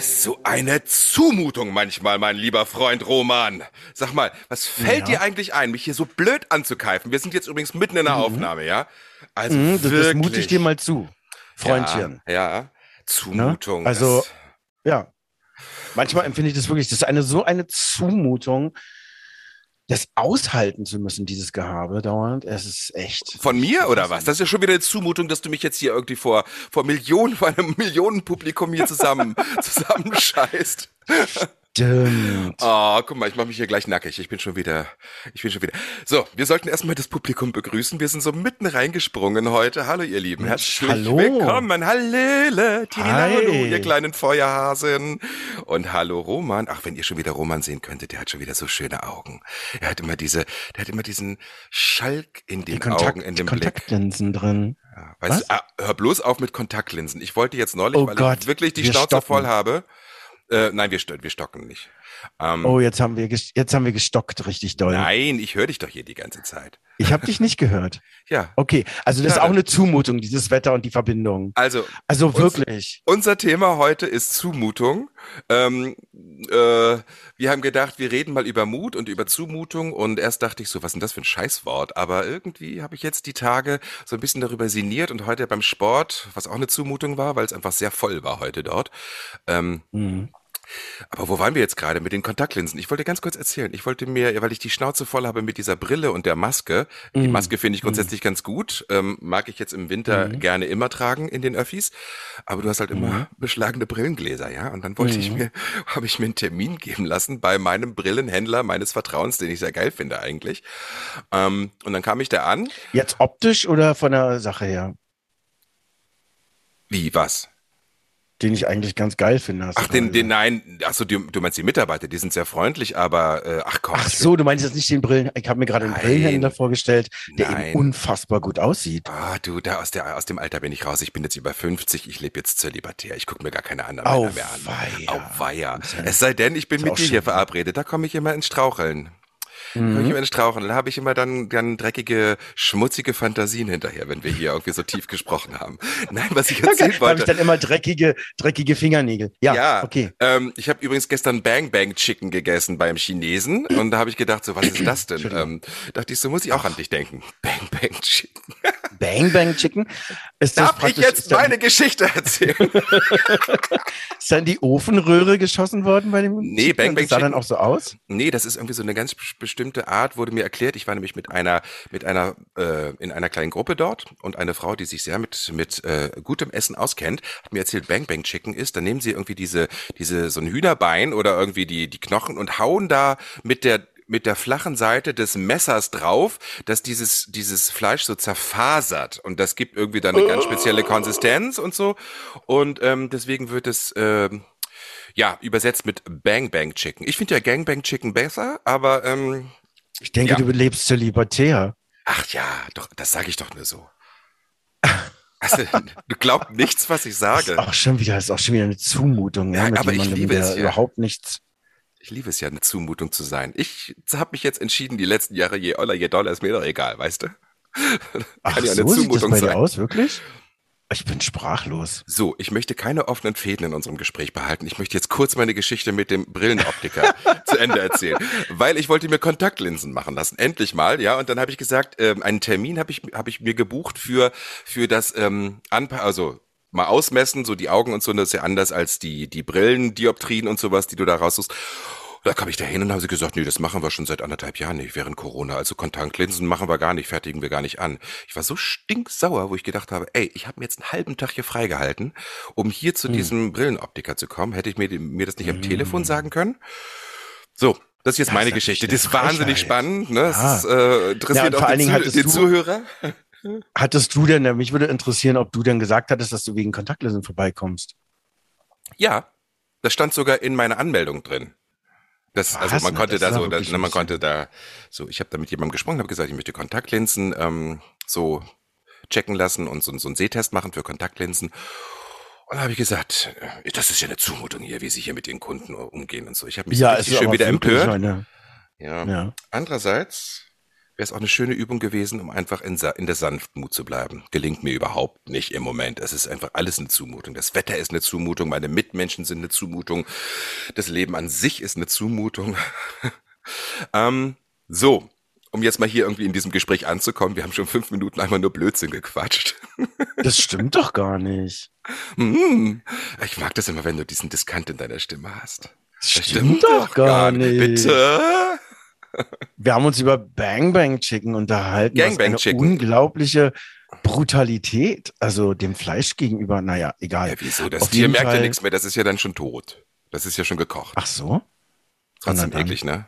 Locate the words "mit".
56.40-56.52, 92.00-92.12, 95.42-95.58, 136.80-136.96, 171.16-171.30, 171.90-172.06, 175.18-175.52, 175.54-175.84, 183.42-183.64, 184.06-184.24, 195.86-196.02, 209.70-209.78, 225.92-226.10, 275.38-275.50, 285.14-285.26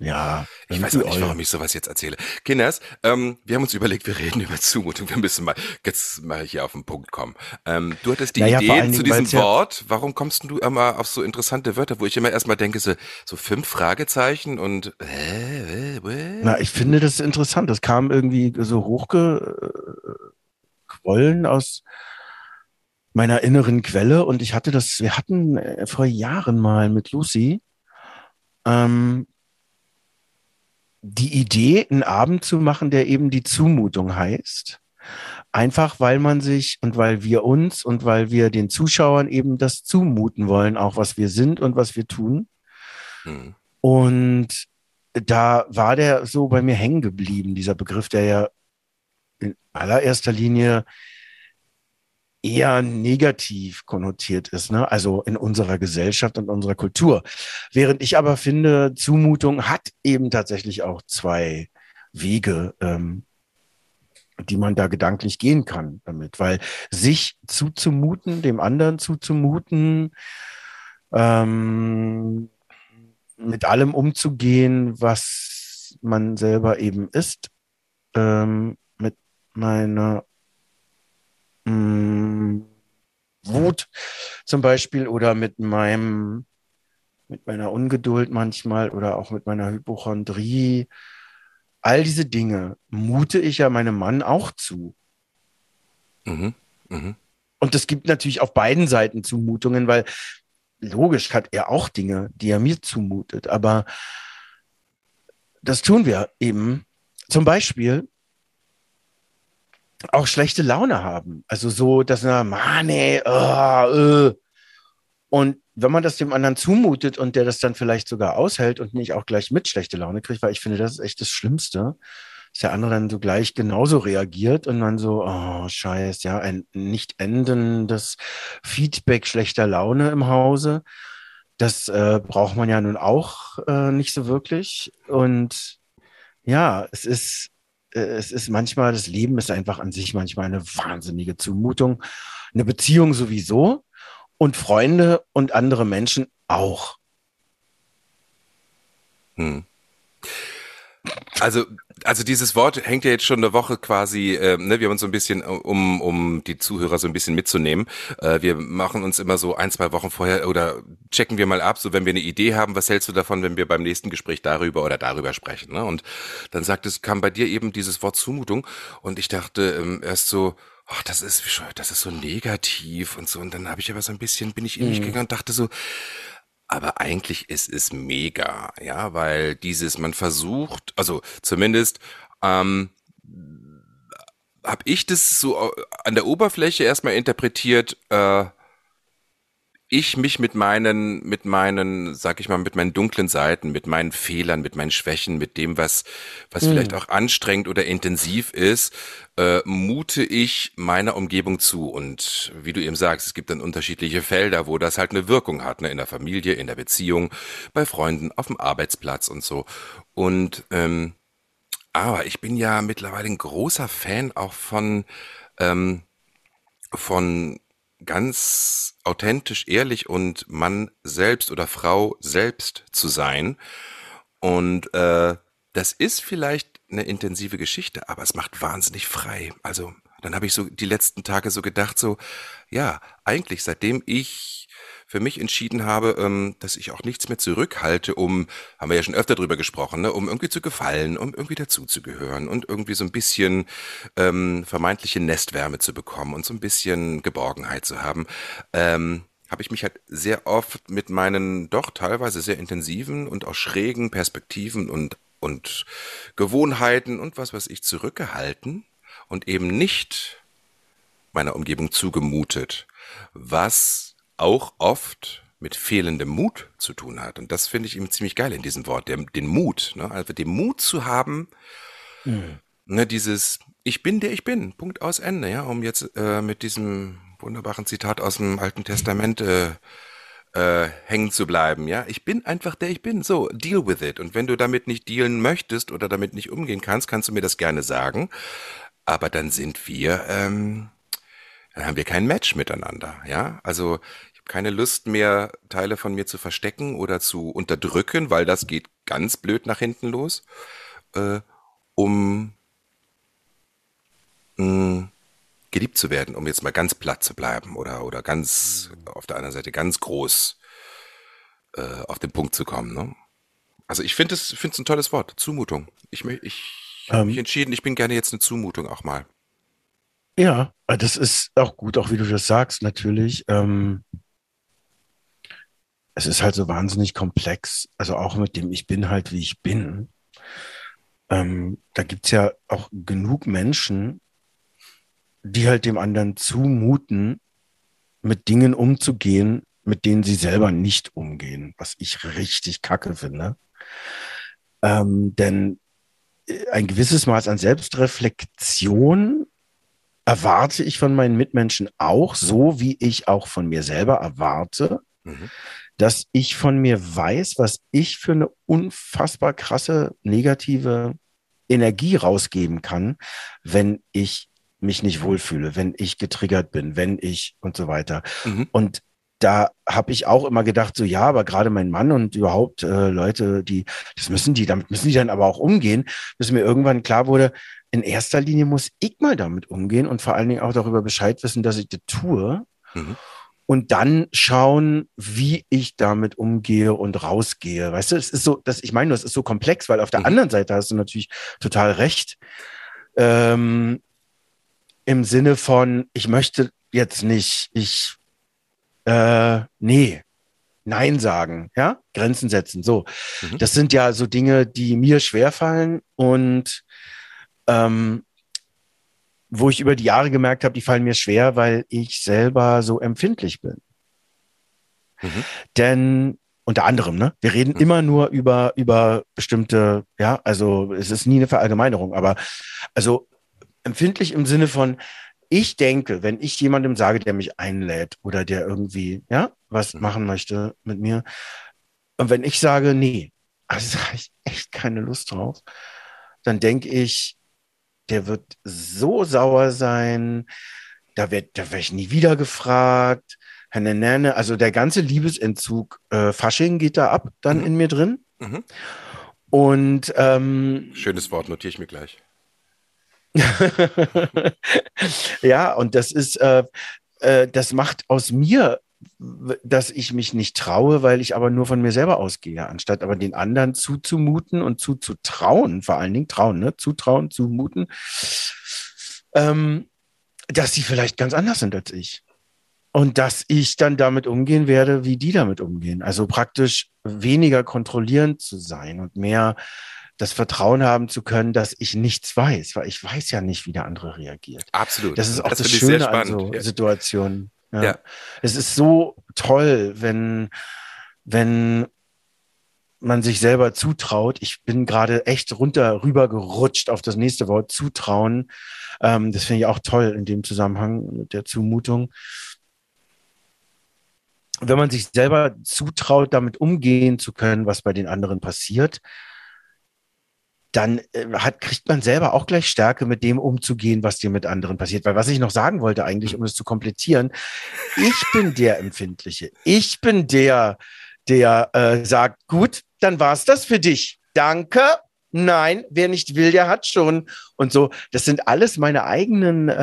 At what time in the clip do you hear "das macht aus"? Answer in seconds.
457.48-458.30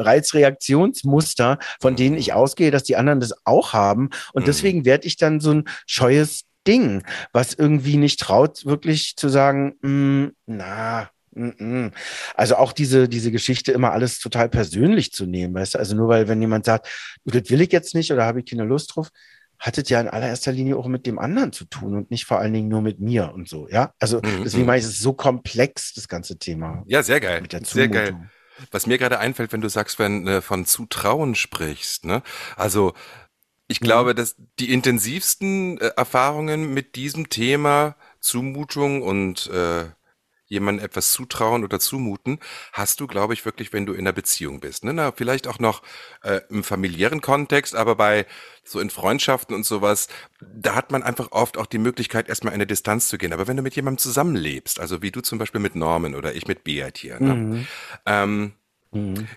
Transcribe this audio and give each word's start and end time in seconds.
Reizreaktionsmuster, 0.00 1.58
von 1.80 1.96
denen 1.96 2.16
ich 2.16 2.32
ausgehe, 2.32 2.70
dass 2.70 2.84
die 2.84 2.96
anderen 2.96 3.20
das 3.20 3.34
auch 3.44 3.72
haben. 3.72 4.10
Und 4.32 4.42
Mhm. 4.42 4.46
deswegen 4.46 4.84
werde 4.84 5.06
ich 5.06 5.16
dann 5.16 5.40
so 5.40 5.52
ein 5.52 5.64
scheues 5.86 6.42
Ding, 6.66 7.02
was 7.32 7.54
irgendwie 7.54 7.96
nicht 7.96 8.20
traut, 8.20 8.64
wirklich 8.66 9.16
zu 9.16 9.28
sagen, 9.28 9.76
mm, 9.82 10.32
na, 10.46 11.10
mm, 11.32 11.48
mm. 11.58 11.92
also 12.34 12.56
auch 12.56 12.72
diese, 12.72 13.08
diese 13.08 13.30
Geschichte 13.32 13.72
immer 13.72 13.92
alles 13.92 14.18
total 14.18 14.48
persönlich 14.48 15.12
zu 15.12 15.26
nehmen, 15.26 15.54
weißt 15.54 15.74
du, 15.74 15.78
also 15.78 15.96
nur 15.96 16.08
weil, 16.08 16.28
wenn 16.28 16.40
jemand 16.40 16.64
sagt, 16.64 16.88
du, 17.24 17.38
das 17.38 17.50
will 17.50 17.60
ich 17.60 17.72
jetzt 17.72 17.94
nicht 17.94 18.12
oder 18.12 18.24
habe 18.24 18.40
ich 18.40 18.46
keine 18.46 18.64
Lust 18.64 18.94
drauf, 18.94 19.08
hat 19.58 19.76
es 19.76 19.88
ja 19.90 20.00
in 20.00 20.08
allererster 20.08 20.52
Linie 20.52 20.76
auch 20.76 20.86
mit 20.86 21.06
dem 21.06 21.18
anderen 21.18 21.52
zu 21.52 21.66
tun 21.66 21.94
und 21.94 22.10
nicht 22.10 22.24
vor 22.24 22.38
allen 22.38 22.52
Dingen 22.52 22.68
nur 22.68 22.80
mit 22.80 22.98
mir 22.98 23.32
und 23.34 23.48
so, 23.48 23.68
ja. 23.68 23.92
Also 23.98 24.18
Mhm, 24.18 24.44
deswegen 24.44 24.62
mhm. 24.62 24.66
meine 24.68 24.78
ich, 24.78 24.86
es 24.86 24.92
ist 24.92 25.02
so 25.02 25.12
komplex, 25.12 25.92
das 25.92 26.08
ganze 26.08 26.38
Thema. 26.38 26.82
Ja, 26.86 27.02
sehr 27.02 27.20
geil. 27.20 27.42
Sehr 27.64 27.88
geil. 27.88 28.30
Was 28.70 28.86
mir 28.86 28.98
gerade 28.98 29.18
einfällt, 29.18 29.52
wenn 29.52 29.60
du 29.60 29.68
sagst, 29.68 29.98
wenn 29.98 30.26
äh, 30.26 30.40
von 30.42 30.66
Zutrauen 30.66 31.34
sprichst, 31.34 32.04
ne? 32.04 32.22
Also 32.56 32.92
ich 33.70 33.80
Mhm. 33.80 33.84
glaube, 33.84 34.14
dass 34.14 34.36
die 34.58 34.72
intensivsten 34.72 35.78
äh, 35.78 35.92
Erfahrungen 35.96 36.74
mit 36.74 36.96
diesem 36.96 37.28
Thema 37.28 37.96
Zumutung 38.20 39.02
und 39.02 39.46
äh, 39.48 39.86
jemandem 40.46 40.84
etwas 40.84 41.12
zutrauen 41.12 41.62
oder 41.62 41.78
zumuten, 41.78 42.40
hast 42.72 42.98
du, 42.98 43.06
glaube 43.06 43.34
ich, 43.34 43.44
wirklich, 43.44 43.72
wenn 43.72 43.86
du 43.86 43.92
in 43.92 44.00
einer 44.00 44.12
Beziehung 44.12 44.58
bist. 44.58 44.84
Ne? 44.84 44.92
Na, 44.92 45.12
vielleicht 45.12 45.46
auch 45.46 45.60
noch 45.60 45.82
äh, 46.24 46.40
im 46.50 46.64
familiären 46.64 47.20
Kontext, 47.20 47.76
aber 47.76 47.94
bei 47.94 48.26
so 48.64 48.80
in 48.80 48.90
Freundschaften 48.90 49.54
und 49.54 49.64
sowas, 49.64 50.08
da 50.40 50.74
hat 50.74 50.90
man 50.90 51.04
einfach 51.04 51.30
oft 51.30 51.56
auch 51.56 51.66
die 51.66 51.78
Möglichkeit, 51.78 52.28
erstmal 52.28 52.52
eine 52.52 52.66
Distanz 52.66 53.06
zu 53.08 53.16
gehen. 53.16 53.32
Aber 53.32 53.46
wenn 53.46 53.56
du 53.56 53.62
mit 53.62 53.76
jemandem 53.76 53.98
zusammenlebst, 53.98 54.80
also 54.80 55.02
wie 55.02 55.12
du 55.12 55.20
zum 55.20 55.38
Beispiel 55.38 55.60
mit 55.60 55.76
Norman 55.76 56.16
oder 56.16 56.34
ich 56.34 56.48
mit 56.48 56.64
Beat 56.64 56.98
hier, 56.98 57.20
ne? 57.20 57.34
Mhm. 57.34 57.68
ähm, 58.06 58.52
Mhm. 58.92 59.30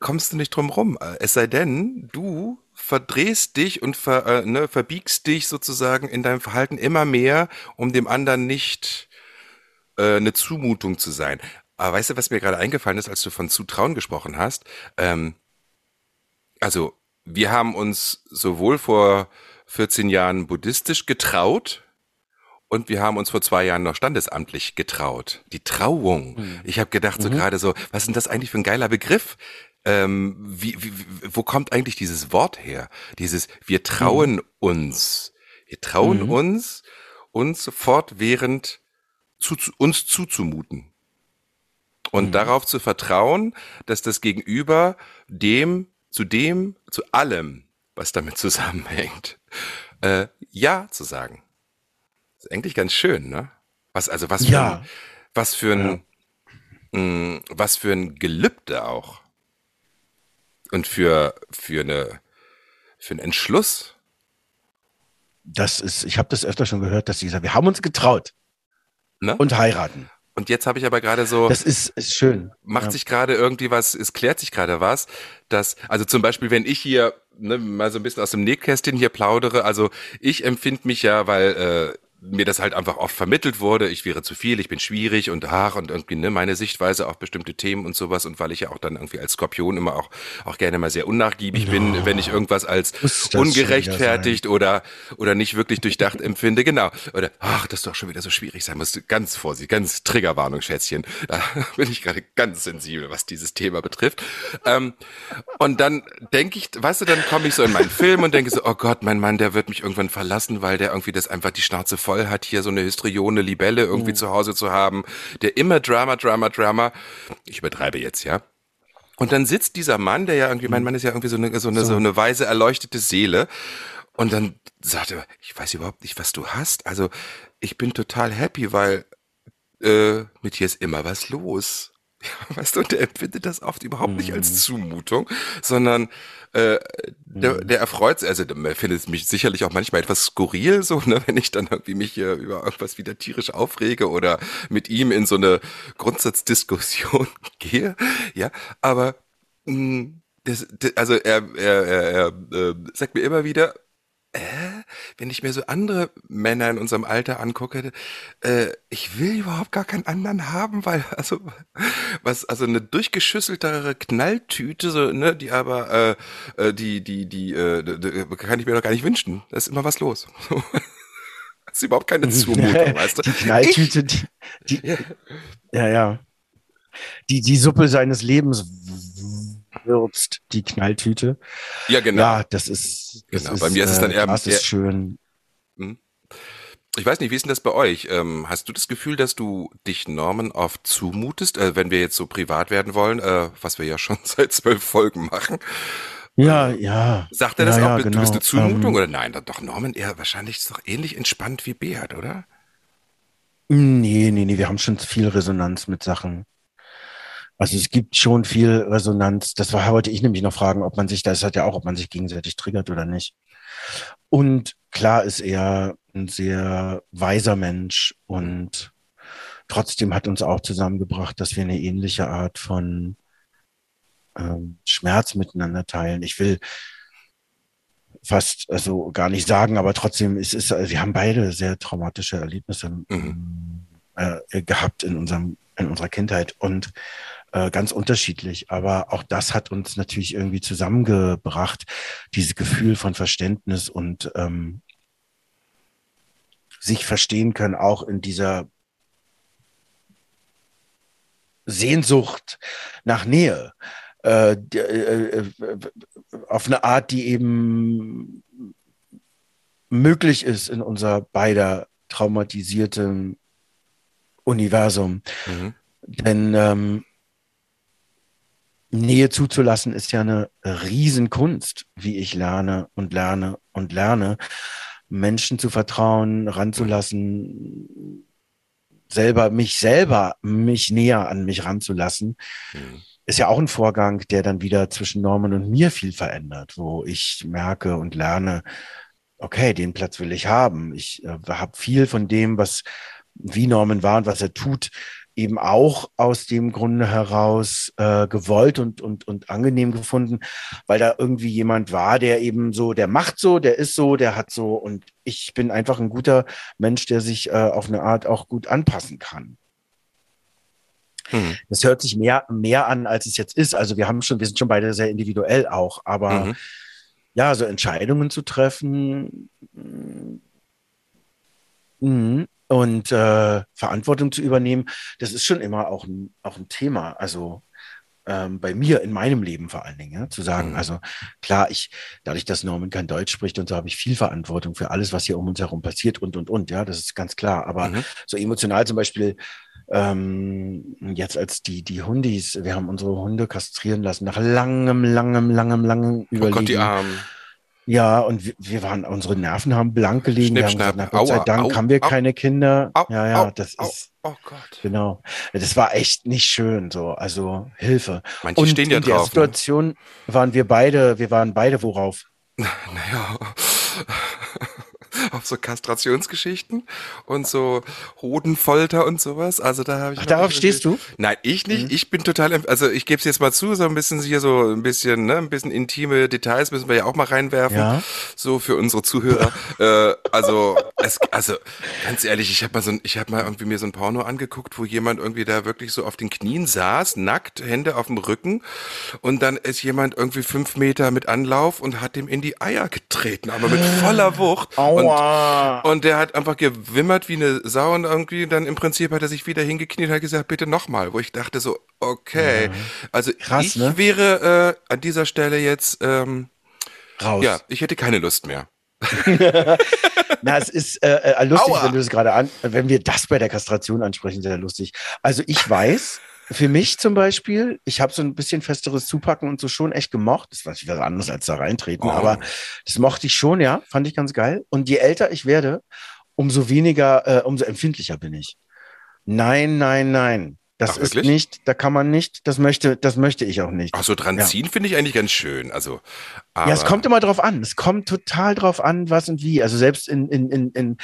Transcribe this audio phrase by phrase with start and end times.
[0.00, 0.98] kommst du nicht drum rum.
[1.00, 6.22] Äh, Es sei denn, du verdrehst dich und ver, äh, ne, verbiegst dich sozusagen in
[6.22, 9.08] deinem Verhalten immer mehr, um dem anderen nicht
[9.98, 11.40] äh, eine Zumutung zu sein.
[11.76, 14.64] Aber weißt du, was mir gerade eingefallen ist, als du von Zutrauen gesprochen hast?
[14.96, 15.34] Ähm,
[16.60, 19.28] also, wir haben uns sowohl vor
[19.66, 21.82] 14 Jahren buddhistisch getraut
[22.68, 25.44] und wir haben uns vor zwei Jahren noch standesamtlich getraut.
[25.52, 26.36] Die Trauung.
[26.64, 29.36] Ich habe gedacht so gerade so, was ist denn das eigentlich für ein geiler Begriff?
[29.84, 30.92] Ähm, wie, wie,
[31.34, 32.88] wo kommt eigentlich dieses Wort her?
[33.18, 35.32] Dieses, wir trauen uns.
[35.66, 36.30] Wir trauen Mhm.
[36.30, 36.82] uns,
[37.32, 38.80] uns fortwährend
[39.40, 40.92] zu, uns zuzumuten.
[42.12, 42.32] Und Mhm.
[42.32, 43.54] darauf zu vertrauen,
[43.86, 44.96] dass das Gegenüber
[45.28, 49.38] dem, zu dem, zu allem, was damit zusammenhängt,
[50.02, 51.42] äh, Ja zu sagen.
[52.36, 53.50] Das ist eigentlich ganz schön, ne?
[53.94, 54.76] Was, also was für Ja.
[54.78, 54.88] ein,
[55.34, 56.04] was für ein,
[56.92, 59.21] mh, was für ein Gelübde auch.
[60.72, 62.20] Und für, für eine,
[62.98, 63.94] für einen Entschluss.
[65.44, 68.34] Das ist, ich habe das öfter schon gehört, dass sie gesagt, wir haben uns getraut
[69.20, 69.36] Ne?
[69.36, 70.10] und heiraten.
[70.34, 71.48] Und jetzt habe ich aber gerade so.
[71.48, 72.50] Das ist, ist schön.
[72.64, 72.90] macht Ja.
[72.90, 75.06] sich gerade irgendwie was, es klärt sich gerade was,
[75.48, 78.96] dass, also zum Beispiel, wenn ich hier ne, mal so ein bisschen aus dem Nähkästchen
[78.96, 83.58] hier plaudere, also ich empfinde mich ja, weil äh, mir das halt einfach oft vermittelt
[83.58, 87.08] wurde, ich wäre zu viel, ich bin schwierig und ach und irgendwie ne, meine Sichtweise
[87.08, 89.96] auf bestimmte Themen und sowas und weil ich ja auch dann irgendwie als Skorpion immer
[89.96, 90.08] auch
[90.44, 92.92] auch gerne mal sehr unnachgiebig bin, wenn ich irgendwas als
[93.34, 94.84] ungerechtfertigt oder
[95.16, 96.90] oder nicht wirklich durchdacht empfinde, genau.
[97.12, 98.98] Oder ach, das doch schon wieder so schwierig sein muss.
[99.08, 101.04] Ganz vorsichtig, ganz Triggerwarnung, Schätzchen.
[101.26, 101.42] Da
[101.76, 104.22] bin ich gerade ganz sensibel, was dieses Thema betrifft.
[104.64, 104.94] Ähm,
[105.58, 108.50] und dann denke ich, weißt du, dann komme ich so in meinen Film und denke
[108.50, 111.50] so, oh Gott, mein Mann, der wird mich irgendwann verlassen, weil der irgendwie das einfach
[111.50, 115.04] die Schnauze voll hat, hier so eine Histrione Libelle irgendwie zu Hause zu haben,
[115.42, 116.92] der immer Drama, Drama, Drama.
[117.44, 118.42] Ich übertreibe jetzt, ja.
[119.16, 121.58] Und dann sitzt dieser Mann, der ja irgendwie, mein Mann ist ja irgendwie so eine,
[121.60, 123.46] so eine, so eine weise, erleuchtete Seele.
[124.16, 126.86] Und dann sagt er, ich weiß überhaupt nicht, was du hast.
[126.86, 127.08] Also
[127.60, 129.04] ich bin total happy, weil
[129.80, 131.91] äh, mit dir ist immer was los.
[132.22, 135.28] Ja, weißt du, und der empfindet das oft überhaupt nicht als Zumutung,
[135.62, 136.08] sondern
[136.52, 136.78] äh,
[137.24, 141.22] der, der erfreut sich, also der findet mich sicherlich auch manchmal etwas skurril, so, ne,
[141.26, 145.26] wenn ich dann irgendwie mich äh, über irgendwas wieder tierisch aufrege oder mit ihm in
[145.26, 145.60] so eine
[145.98, 147.26] Grundsatzdiskussion
[147.58, 147.96] gehe,
[148.34, 149.16] ja, aber
[149.64, 150.10] mh,
[150.44, 153.74] das, das, also er, er, er, er äh, sagt mir immer wieder,
[154.32, 154.40] äh,
[155.18, 157.92] wenn ich mir so andere Männer in unserem Alter angucke,
[158.40, 161.40] äh, ich will überhaupt gar keinen anderen haben, weil also
[162.22, 166.16] was also eine durchgeschüsseltere Knalltüte, so ne, die aber
[166.58, 167.82] äh, äh, die die die äh,
[168.36, 169.42] kann ich mir doch gar nicht wünschen.
[169.50, 170.26] Da ist immer was los.
[170.50, 173.22] das ist überhaupt keine Zumutung, weißt du?
[173.22, 174.20] Die Knalltüte, die,
[174.68, 174.96] die,
[175.72, 176.18] ja, ja.
[177.30, 178.66] Die, die Suppe seines Lebens
[179.84, 181.38] würzt, die Knalltüte.
[181.88, 182.22] Ja, genau.
[182.22, 184.64] Ja, das ist, das Genau, ist, bei mir ist es dann eher- das eher- ist
[184.64, 185.18] schön.
[186.98, 188.08] Ich weiß nicht, wie ist denn das bei euch?
[188.10, 192.16] Ähm, hast du das Gefühl, dass du dich Normen oft zumutest, äh, wenn wir jetzt
[192.16, 195.58] so privat werden wollen, äh, was wir ja schon seit zwölf Folgen machen?
[196.36, 197.28] Ja, ja.
[197.30, 197.96] Sagt er das ja, auch?
[197.96, 198.10] ja, genau.
[198.10, 199.32] Du bist eine Zumutung Ähm, oder nein?
[199.44, 202.44] Doch Norman eher wahrscheinlich ist doch ähnlich entspannt wie Beat, oder?
[203.68, 206.44] Nee, nee, nee, wir haben schon viel Resonanz mit Sachen.
[207.62, 209.54] Also es gibt schon viel Resonanz.
[209.54, 211.84] Das war, wollte ich nämlich noch fragen, ob man sich, das hat ja auch, ob
[211.84, 213.36] man sich gegenseitig triggert oder nicht.
[214.30, 218.92] Und klar ist er ein sehr weiser Mensch und
[219.68, 223.16] trotzdem hat uns auch zusammengebracht, dass wir eine ähnliche Art von
[224.36, 226.24] ähm, Schmerz miteinander teilen.
[226.24, 226.58] Ich will
[228.24, 233.04] fast also gar nicht sagen, aber trotzdem es ist wir haben beide sehr traumatische Erlebnisse
[233.08, 233.86] Mhm.
[234.16, 236.92] äh, gehabt in unserem in unserer Kindheit und
[237.52, 238.70] äh, ganz unterschiedlich.
[238.70, 241.84] Aber auch das hat uns natürlich irgendwie zusammengebracht,
[242.34, 244.82] dieses Gefühl von Verständnis und ähm,
[246.80, 248.68] sich verstehen können, auch in dieser
[251.64, 252.58] Sehnsucht
[253.04, 253.72] nach Nähe.
[254.24, 255.50] Äh, äh, äh,
[256.48, 258.44] auf eine Art, die eben
[259.90, 263.36] möglich ist in unser beider traumatisiertem
[264.44, 265.22] Universum.
[265.46, 265.74] Mhm.
[266.02, 267.04] Denn ähm,
[268.92, 274.36] Nähe zuzulassen ist ja eine Riesenkunst, wie ich lerne und lerne und lerne.
[275.08, 278.26] Menschen zu vertrauen, ranzulassen,
[279.10, 282.36] selber, mich selber, mich näher an mich ranzulassen,
[282.72, 283.02] mhm.
[283.26, 287.04] ist ja auch ein Vorgang, der dann wieder zwischen Norman und mir viel verändert, wo
[287.04, 288.62] ich merke und lerne,
[289.38, 290.94] okay, den Platz will ich haben.
[290.94, 292.82] Ich äh, habe viel von dem, was
[293.34, 294.90] wie Norman war und was er tut,
[295.36, 300.40] eben auch aus dem Grunde heraus äh, gewollt und, und, und angenehm gefunden,
[300.86, 304.36] weil da irgendwie jemand war, der eben so, der macht so, der ist so, der
[304.36, 306.44] hat so und ich bin einfach ein guter
[306.78, 309.56] Mensch, der sich äh, auf eine Art auch gut anpassen kann.
[311.30, 311.56] Mhm.
[311.68, 313.74] Das hört sich mehr, mehr an, als es jetzt ist.
[313.74, 316.56] Also wir haben schon, wir sind schon beide sehr individuell auch, aber mhm.
[317.34, 319.48] ja, so Entscheidungen zu treffen,
[322.00, 324.86] mh, und äh, Verantwortung zu übernehmen,
[325.18, 327.12] das ist schon immer auch ein, auch ein Thema.
[327.12, 327.62] Also
[328.24, 330.76] ähm, bei mir in meinem Leben vor allen Dingen, ja, zu sagen, mhm.
[330.76, 330.98] also
[331.42, 331.90] klar, ich,
[332.24, 335.24] dadurch, dass Norman kein Deutsch spricht und so, habe ich viel Verantwortung für alles, was
[335.24, 337.66] hier um uns herum passiert und und und, ja, das ist ganz klar.
[337.66, 338.04] Aber mhm.
[338.26, 339.36] so emotional zum Beispiel,
[339.90, 345.50] ähm, jetzt als die, die Hundis, wir haben unsere Hunde kastrieren lassen, nach langem, langem,
[345.50, 346.54] langem, langem Überlegen.
[346.54, 347.18] Oh Gott, die Armen.
[347.86, 350.54] Ja, und wir, wir, waren, unsere Nerven haben blank gelegen.
[350.54, 352.90] wir haben gesagt, na, Gott sei Dank au, haben wir au, keine Kinder.
[352.94, 354.10] Au, ja, ja, das ist.
[354.22, 354.78] Oh Gott.
[354.82, 355.20] Genau.
[355.52, 357.10] Das war echt nicht schön, so.
[357.10, 358.22] Also Hilfe.
[358.44, 359.24] Manche und stehen ja in drauf, der ne?
[359.24, 359.94] Situation ne?
[360.28, 362.24] waren wir beide, wir waren beide worauf?
[362.56, 363.38] Naja
[365.32, 366.84] auf so Kastrationsgeschichten
[367.26, 367.82] und so
[368.20, 369.60] Hodenfolter und sowas.
[369.60, 370.20] Also da habe ich.
[370.20, 370.98] Ach, darauf stehst du?
[371.18, 371.84] Nein, ich nicht.
[371.84, 371.94] Mhm.
[371.94, 374.70] Ich bin total, also ich gebe es jetzt mal zu, so ein bisschen hier so
[374.72, 377.76] ein bisschen, ne, ein bisschen intime Details müssen wir ja auch mal reinwerfen.
[377.76, 378.02] Ja.
[378.36, 379.52] So für unsere Zuhörer.
[379.78, 381.54] äh, also, es, also
[382.04, 384.78] ganz ehrlich, ich habe mal so, ich habe mal irgendwie mir so ein Porno angeguckt,
[384.78, 388.62] wo jemand irgendwie da wirklich so auf den Knien saß, nackt, Hände auf dem Rücken
[389.20, 392.88] und dann ist jemand irgendwie fünf Meter mit Anlauf und hat dem in die Eier
[392.88, 394.78] getreten, aber mit voller Wucht.
[394.78, 395.01] Aua.
[395.06, 399.22] Und und der hat einfach gewimmert wie eine Sau und irgendwie dann im Prinzip hat
[399.22, 401.12] er sich wieder hingekniet und hat gesagt, bitte nochmal.
[401.12, 402.66] Wo ich dachte so, okay.
[402.66, 402.72] Ja.
[403.12, 403.96] Also Krass, ich ne?
[403.96, 406.48] wäre äh, an dieser Stelle jetzt ähm,
[407.22, 407.44] raus.
[407.44, 408.68] Ja, ich hätte keine Lust mehr.
[410.42, 411.84] Na, es ist äh, äh, lustig, Aua.
[411.84, 414.92] wenn du es gerade an, wenn wir das bei der Kastration ansprechen, sehr lustig.
[415.22, 416.20] Also ich weiß,
[416.52, 420.10] für mich zum Beispiel, ich habe so ein bisschen festeres Zupacken und so schon echt
[420.10, 420.48] gemocht.
[420.52, 422.12] Das war was anderes als da reintreten, oh.
[422.12, 422.38] aber
[422.84, 424.64] das mochte ich schon, ja, fand ich ganz geil.
[424.70, 425.82] Und je älter ich werde,
[426.34, 428.56] umso weniger, äh, umso empfindlicher bin ich.
[429.24, 430.58] Nein, nein, nein.
[430.78, 433.94] Das Ach, ist nicht, da kann man nicht, das möchte, das möchte ich auch nicht.
[433.94, 434.44] Ach so, dran ja.
[434.44, 435.70] ziehen finde ich eigentlich ganz schön.
[435.70, 436.00] Also,
[436.56, 437.62] ja, es kommt immer drauf an.
[437.62, 439.62] Es kommt total drauf an, was und wie.
[439.62, 440.96] Also selbst in, in, in, in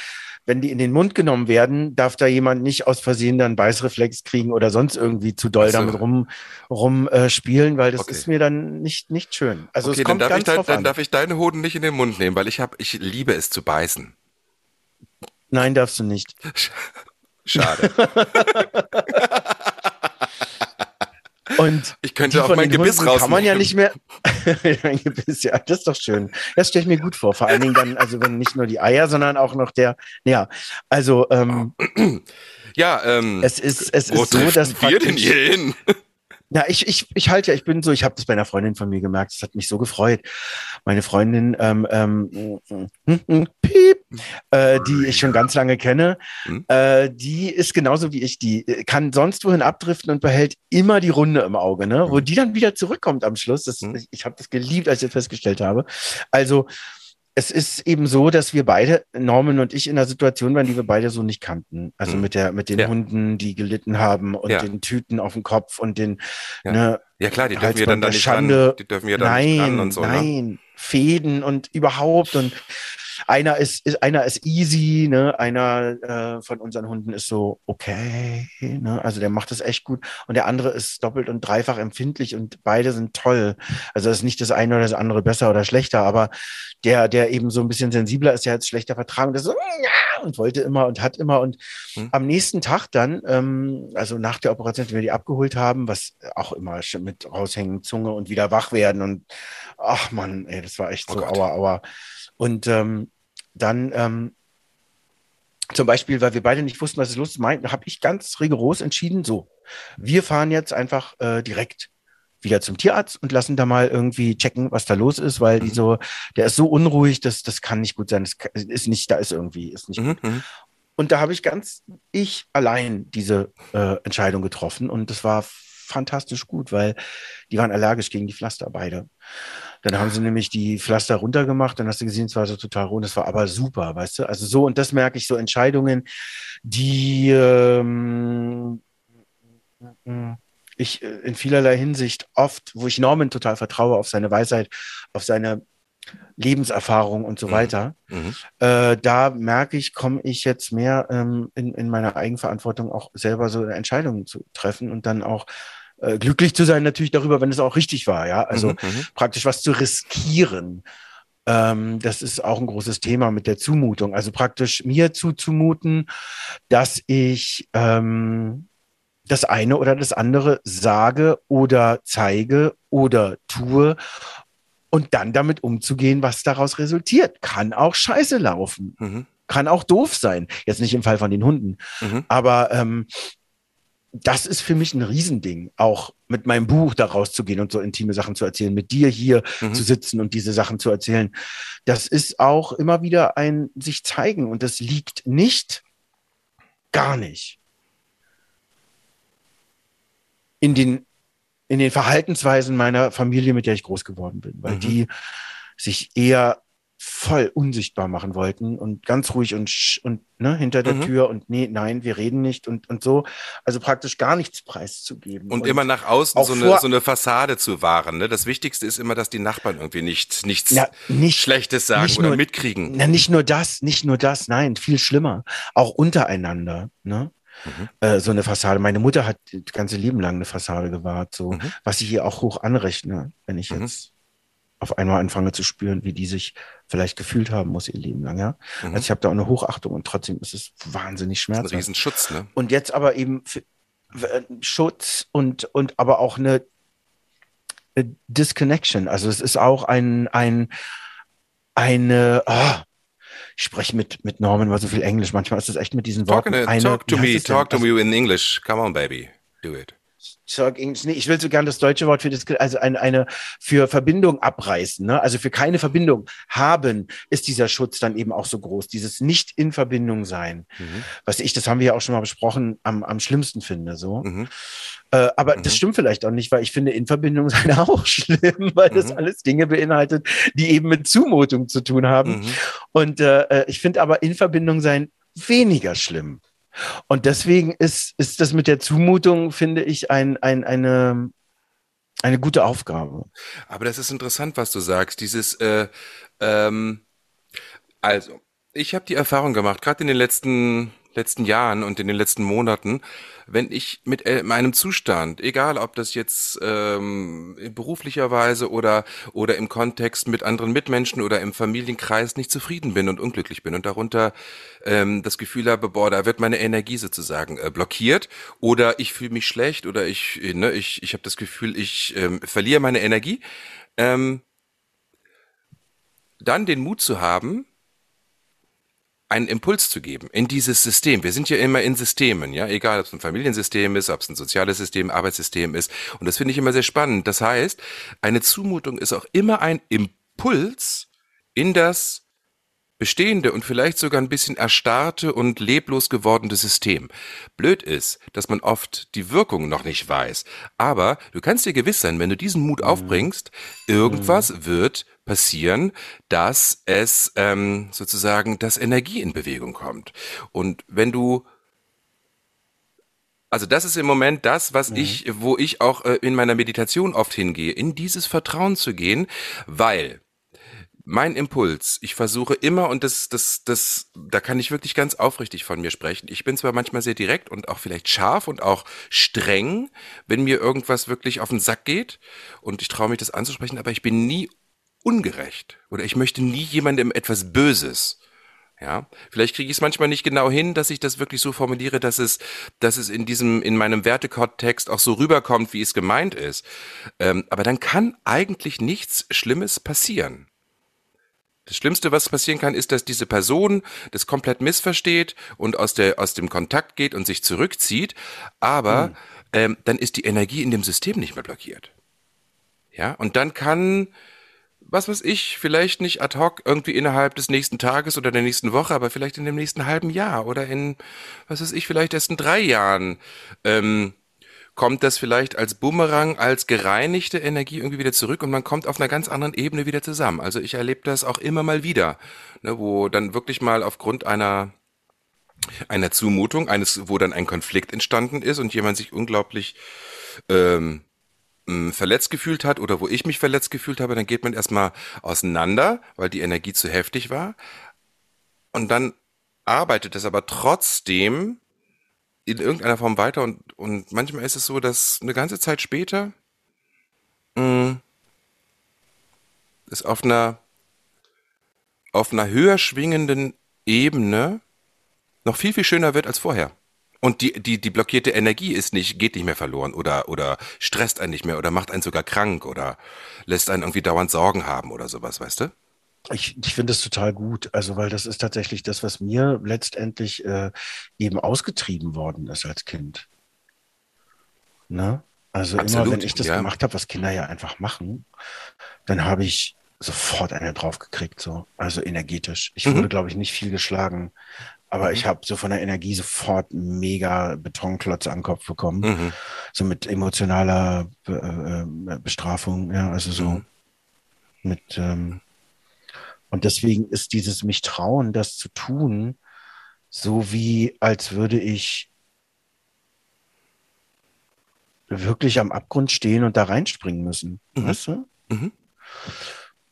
[0.49, 4.23] wenn die in den Mund genommen werden, darf da jemand nicht aus Versehen dann Beißreflex
[4.23, 5.77] kriegen oder sonst irgendwie zu doll so.
[5.77, 6.27] damit rum,
[6.71, 8.13] rum äh, spielen, weil das okay.
[8.13, 9.69] ist mir dann nicht, nicht schön.
[9.73, 11.75] Also okay, es kommt dann, darf ganz ich, dein, dann darf ich deine Hoden nicht
[11.75, 14.15] in den Mund nehmen, weil ich habe, ich liebe es zu beißen.
[15.51, 16.33] Nein, darfst du nicht.
[17.45, 17.91] Schade.
[21.59, 23.21] Und ich könnte auch mein Gebiss raus.
[23.21, 23.91] Kann man ja nicht mehr.
[24.83, 26.31] mein Gebiss, ja, das ist doch schön.
[26.55, 27.33] Das stelle ich mir gut vor.
[27.33, 29.95] Vor allen Dingen dann, also wenn nicht nur die Eier, sondern auch noch der.
[30.23, 30.47] Ja,
[30.89, 31.27] also.
[31.29, 31.73] Ähm,
[32.75, 35.75] ja, ähm, es ist, es ist so, dass wir denn hier hin?
[36.51, 38.73] Ja, ich, ich, ich halte ja, ich bin so, ich habe das bei einer Freundin
[38.73, 40.21] von mir gemerkt, das hat mich so gefreut.
[40.83, 43.97] Meine Freundin, ähm, ähm, hm, hm, piep,
[44.49, 46.65] äh, die ich schon ganz lange kenne, hm?
[46.67, 50.99] äh, die ist genauso wie ich, die äh, kann sonst wohin abdriften und behält immer
[50.99, 52.09] die Runde im Auge, ne?
[52.09, 53.63] Wo die dann wieder zurückkommt am Schluss.
[53.63, 55.85] Das, ich ich habe das geliebt, als ich das festgestellt habe.
[56.31, 56.67] Also
[57.39, 60.75] es ist eben so, dass wir beide, Norman und ich, in einer Situation waren, die
[60.75, 61.93] wir beide so nicht kannten.
[61.97, 62.21] Also mhm.
[62.21, 62.87] mit der, mit den ja.
[62.87, 64.59] Hunden, die gelitten haben und ja.
[64.59, 66.19] den Tüten auf dem Kopf und den,
[66.65, 68.67] ja, ne, ja klar, die dürfen wir dann da nicht Schande.
[68.67, 70.01] Ran, die dürfen wir dann nein, nicht ran und so.
[70.01, 70.07] Ne?
[70.07, 70.57] Nein, ne?
[70.75, 72.51] Fäden und überhaupt und
[73.29, 75.39] einer ist, ist, einer ist easy, ne?
[75.39, 79.03] einer äh, von unseren Hunden ist so okay, ne?
[79.05, 82.63] also der macht das echt gut und der andere ist doppelt und dreifach empfindlich und
[82.63, 83.55] beide sind toll.
[83.93, 86.31] Also ist nicht das eine oder das andere besser oder schlechter, aber
[86.83, 89.53] der, der eben so ein bisschen sensibler ist, der hat schlechter vertragen, das so,
[90.23, 91.57] und wollte immer und hat immer und
[91.93, 92.09] hm.
[92.11, 96.15] am nächsten Tag dann, ähm, also nach der Operation, wenn wir die abgeholt haben, was
[96.35, 99.25] auch immer mit raushängen, Zunge und wieder wach werden und
[99.77, 101.37] ach man, ey, das war echt oh so Gott.
[101.37, 101.81] aua, aua.
[102.37, 103.11] Und ähm,
[103.61, 104.35] dann ähm,
[105.73, 108.39] zum Beispiel, weil wir beide nicht wussten, was es los ist, meinten, habe ich ganz
[108.39, 109.49] rigoros entschieden, so,
[109.97, 111.89] wir fahren jetzt einfach äh, direkt
[112.41, 115.67] wieder zum Tierarzt und lassen da mal irgendwie checken, was da los ist, weil die
[115.67, 115.73] mhm.
[115.73, 115.97] so,
[116.37, 119.31] der ist so unruhig, das, das kann nicht gut sein, das ist nicht, da ist
[119.31, 120.07] irgendwie, ist nicht mhm.
[120.07, 120.23] gut.
[120.23, 120.43] Mhm.
[120.95, 125.45] Und da habe ich ganz ich allein diese äh, Entscheidung getroffen und das war
[125.89, 126.95] fantastisch gut, weil
[127.51, 129.09] die waren allergisch gegen die Pflaster beide.
[129.81, 132.85] Dann haben sie nämlich die Pflaster runtergemacht, dann hast du gesehen, es war so total
[132.85, 134.29] rund, das war aber super, weißt du?
[134.29, 136.03] Also so, und das merke ich, so Entscheidungen,
[136.63, 138.81] die ähm,
[140.75, 144.69] ich äh, in vielerlei Hinsicht oft, wo ich Norman total vertraue, auf seine Weisheit,
[145.13, 145.61] auf seine
[146.37, 147.51] Lebenserfahrung und so mhm.
[147.51, 147.95] weiter.
[148.07, 148.35] Mhm.
[148.59, 153.49] Äh, da merke ich, komme ich jetzt mehr ähm, in, in meiner Eigenverantwortung auch selber
[153.49, 155.45] so Entscheidungen zu treffen und dann auch
[156.01, 158.43] äh, glücklich zu sein natürlich darüber, wenn es auch richtig war, ja.
[158.43, 159.05] Also mhm, mhm.
[159.15, 160.83] praktisch was zu riskieren.
[161.45, 164.13] Ähm, das ist auch ein großes Thema mit der Zumutung.
[164.13, 166.07] Also praktisch mir zuzumuten,
[166.69, 168.67] dass ich ähm,
[169.25, 173.95] das eine oder das andere sage oder zeige oder tue
[174.89, 177.41] und dann damit umzugehen, was daraus resultiert.
[177.41, 178.95] Kann auch scheiße laufen.
[178.99, 179.25] Mhm.
[179.47, 180.47] Kann auch doof sein.
[180.65, 181.77] Jetzt nicht im Fall von den Hunden.
[182.01, 182.25] Mhm.
[182.27, 183.07] Aber ähm,
[184.11, 188.13] das ist für mich ein Riesending, auch mit meinem Buch da rauszugehen und so intime
[188.13, 189.73] Sachen zu erzählen, mit dir hier mhm.
[189.73, 191.33] zu sitzen und diese Sachen zu erzählen.
[191.85, 195.83] Das ist auch immer wieder ein sich zeigen und das liegt nicht,
[196.91, 197.59] gar nicht
[200.59, 201.05] in den,
[201.67, 204.79] in den Verhaltensweisen meiner Familie, mit der ich groß geworden bin, weil mhm.
[204.79, 205.07] die
[205.77, 206.61] sich eher
[207.01, 211.01] voll unsichtbar machen wollten und ganz ruhig und, und ne, hinter der mhm.
[211.01, 213.23] Tür und nee, nein, wir reden nicht und, und so.
[213.63, 215.49] Also praktisch gar nichts preiszugeben.
[215.49, 218.17] Und, und immer nach außen so eine, so eine Fassade zu wahren.
[218.17, 218.27] Ne?
[218.27, 222.19] Das Wichtigste ist immer, dass die Nachbarn irgendwie nicht, nichts ja, nicht, Schlechtes sagen nicht
[222.19, 222.91] oder nur, mitkriegen.
[222.97, 225.45] Na, nicht nur das, nicht nur das, nein, viel schlimmer.
[225.75, 226.89] Auch untereinander.
[227.03, 227.31] Ne?
[227.63, 227.89] Mhm.
[228.01, 228.79] Äh, so eine Fassade.
[228.79, 231.71] Meine Mutter hat das ganze Leben lang eine Fassade gewahrt, so, mhm.
[231.85, 233.83] was ich ihr auch hoch anrechne, wenn ich mhm.
[233.83, 234.11] jetzt
[234.79, 236.53] auf einmal anfange zu spüren, wie die sich
[236.87, 238.57] vielleicht gefühlt haben muss ihr Leben lang, ja.
[238.81, 238.95] Mhm.
[238.95, 241.73] Also ich habe da auch eine Hochachtung und trotzdem ist es wahnsinnig schmerzhaft.
[241.73, 242.47] Ein Riesenschutz, ne?
[242.53, 243.61] Und jetzt aber eben für,
[244.31, 246.65] äh, Schutz und, und aber auch eine,
[247.95, 249.07] eine Disconnection.
[249.07, 250.69] Also es ist auch ein, ein,
[251.75, 252.75] eine, oh,
[253.57, 255.33] ich spreche mit, mit Norman mal so viel Englisch.
[255.33, 256.53] Manchmal ist es echt mit diesen Worten.
[256.53, 258.61] Talk, eine, talk to me, talk to also, me in English.
[258.65, 259.29] Come on, baby.
[259.61, 259.98] Do it.
[260.57, 263.25] Nee, ich will so gern das deutsche Wort für das, also eine, eine
[263.59, 265.21] für Verbindung abreißen, ne?
[265.21, 268.87] Also für keine Verbindung haben ist dieser Schutz dann eben auch so groß.
[268.87, 270.65] Dieses nicht in Verbindung sein.
[270.79, 271.03] Mhm.
[271.25, 274.23] Was ich, das haben wir ja auch schon mal besprochen, am, am schlimmsten finde, so.
[274.23, 274.47] Mhm.
[275.11, 275.63] Äh, aber mhm.
[275.63, 279.11] das stimmt vielleicht auch nicht, weil ich finde in Verbindung sein auch schlimm, weil das
[279.11, 279.17] mhm.
[279.17, 282.39] alles Dinge beinhaltet, die eben mit Zumutung zu tun haben.
[282.39, 282.53] Mhm.
[282.91, 286.41] Und äh, äh ich finde aber in Verbindung sein weniger schlimm.
[287.07, 291.29] Und deswegen ist, ist das mit der Zumutung, finde ich, ein, ein, eine,
[292.21, 293.25] eine gute Aufgabe.
[293.67, 295.21] Aber das ist interessant, was du sagst.
[295.21, 295.87] Dieses, äh,
[296.39, 297.05] ähm,
[298.01, 298.41] also,
[298.73, 302.43] ich habe die Erfahrung gemacht, gerade in den letzten letzten Jahren und in den letzten
[302.43, 303.01] Monaten,
[303.45, 309.69] wenn ich mit äh, meinem Zustand, egal ob das jetzt ähm, beruflicherweise oder oder im
[309.69, 314.33] Kontext mit anderen Mitmenschen oder im Familienkreis nicht zufrieden bin und unglücklich bin und darunter
[314.85, 318.29] ähm, das Gefühl habe, boah, da wird meine Energie sozusagen äh, blockiert
[318.59, 322.39] oder ich fühle mich schlecht oder ich ne, ich ich habe das Gefühl, ich ähm,
[322.41, 323.41] verliere meine Energie,
[323.97, 324.41] ähm,
[326.39, 327.65] dann den Mut zu haben,
[329.29, 331.23] einen Impuls zu geben in dieses System.
[331.23, 334.29] Wir sind ja immer in Systemen, ja, egal ob es ein Familiensystem ist, ob es
[334.29, 335.91] ein soziales System, Arbeitssystem ist.
[336.19, 337.27] Und das finde ich immer sehr spannend.
[337.27, 337.81] Das heißt,
[338.21, 341.07] eine Zumutung ist auch immer ein Impuls
[341.53, 342.25] in das
[342.99, 347.07] bestehende und vielleicht sogar ein bisschen erstarrte und leblos gewordene System.
[347.55, 350.43] Blöd ist, dass man oft die Wirkung noch nicht weiß.
[350.77, 353.51] Aber du kannst dir gewiss sein, wenn du diesen Mut aufbringst,
[353.87, 354.65] irgendwas mhm.
[354.65, 355.91] wird passieren,
[356.27, 360.11] dass es ähm, sozusagen, dass Energie in Bewegung kommt.
[360.51, 361.45] Und wenn du
[363.51, 364.97] also das ist im Moment das, was mhm.
[364.97, 369.25] ich, wo ich auch äh, in meiner Meditation oft hingehe, in dieses Vertrauen zu gehen,
[369.65, 370.21] weil
[371.03, 375.63] mein Impuls, ich versuche immer, und das, das, das, da kann ich wirklich ganz aufrichtig
[375.63, 376.27] von mir sprechen.
[376.29, 379.89] Ich bin zwar manchmal sehr direkt und auch vielleicht scharf und auch streng,
[380.27, 382.19] wenn mir irgendwas wirklich auf den Sack geht
[382.61, 384.51] und ich traue mich das anzusprechen, aber ich bin nie
[385.03, 388.19] ungerecht oder ich möchte nie jemandem etwas Böses.
[388.81, 391.99] Ja, vielleicht kriege ich es manchmal nicht genau hin, dass ich das wirklich so formuliere,
[391.99, 392.39] dass es,
[392.79, 396.65] dass es in diesem, in meinem Wertekontext auch so rüberkommt, wie es gemeint ist.
[397.19, 400.47] Ähm, aber dann kann eigentlich nichts Schlimmes passieren.
[401.65, 406.17] Das Schlimmste, was passieren kann, ist, dass diese Person das komplett missversteht und aus, der,
[406.17, 408.15] aus dem Kontakt geht und sich zurückzieht.
[408.61, 409.15] Aber mhm.
[409.53, 411.91] ähm, dann ist die Energie in dem System nicht mehr blockiert.
[412.91, 414.07] Ja, und dann kann
[414.91, 418.71] was weiß ich, vielleicht nicht ad hoc irgendwie innerhalb des nächsten Tages oder der nächsten
[418.71, 420.97] Woche, aber vielleicht in dem nächsten halben Jahr oder in,
[421.47, 423.17] was weiß ich, vielleicht erst in drei Jahren,
[423.63, 424.13] ähm,
[424.75, 428.99] kommt das vielleicht als Bumerang, als gereinigte Energie irgendwie wieder zurück und man kommt auf
[428.99, 430.39] einer ganz anderen Ebene wieder zusammen.
[430.39, 432.17] Also ich erlebe das auch immer mal wieder,
[432.61, 434.71] ne, wo dann wirklich mal aufgrund einer
[435.89, 439.75] einer Zumutung, eines, wo dann ein Konflikt entstanden ist und jemand sich unglaublich
[440.47, 441.01] ähm,
[441.93, 446.01] verletzt gefühlt hat oder wo ich mich verletzt gefühlt habe, dann geht man erstmal auseinander,
[446.15, 447.55] weil die Energie zu heftig war.
[448.71, 449.13] Und dann
[449.65, 451.59] arbeitet es aber trotzdem
[452.45, 456.33] in irgendeiner Form weiter und, und manchmal ist es so, dass eine ganze Zeit später
[457.55, 458.01] mh,
[459.91, 460.59] es auf einer
[462.11, 463.53] auf einer höher schwingenden
[463.85, 464.61] Ebene
[465.45, 466.71] noch viel, viel schöner wird als vorher.
[467.21, 471.19] Und die, die, die blockierte Energie ist nicht, geht nicht mehr verloren oder, oder stresst
[471.19, 472.97] einen nicht mehr oder macht einen sogar krank oder
[473.45, 475.71] lässt einen irgendwie dauernd Sorgen haben oder sowas, weißt du?
[476.31, 480.45] Ich, ich finde das total gut, also weil das ist tatsächlich das, was mir letztendlich
[480.45, 480.71] äh,
[481.17, 483.27] eben ausgetrieben worden ist als Kind.
[484.87, 485.23] Ne?
[485.51, 486.57] Also Absolut, immer, wenn ich das ja.
[486.57, 488.25] gemacht habe, was Kinder ja einfach machen,
[489.05, 492.71] dann habe ich sofort eine draufgekriegt, so, also energetisch.
[492.75, 492.97] Ich mhm.
[492.97, 494.31] wurde, glaube ich, nicht viel geschlagen,
[494.89, 495.13] aber mhm.
[495.13, 499.01] ich habe so von der Energie sofort mega Betonklotze am Kopf bekommen.
[499.01, 499.33] Mhm.
[499.73, 503.65] So mit emotionaler Be äh, äh, Bestrafung, ja, also so mhm.
[504.63, 505.41] mit ähm,
[506.49, 509.37] und deswegen ist dieses mich trauen, das zu tun,
[510.09, 512.11] so wie als würde ich
[515.07, 517.59] wirklich am Abgrund stehen und da reinspringen müssen.
[517.75, 517.87] Mhm.
[517.87, 518.27] Weißt du?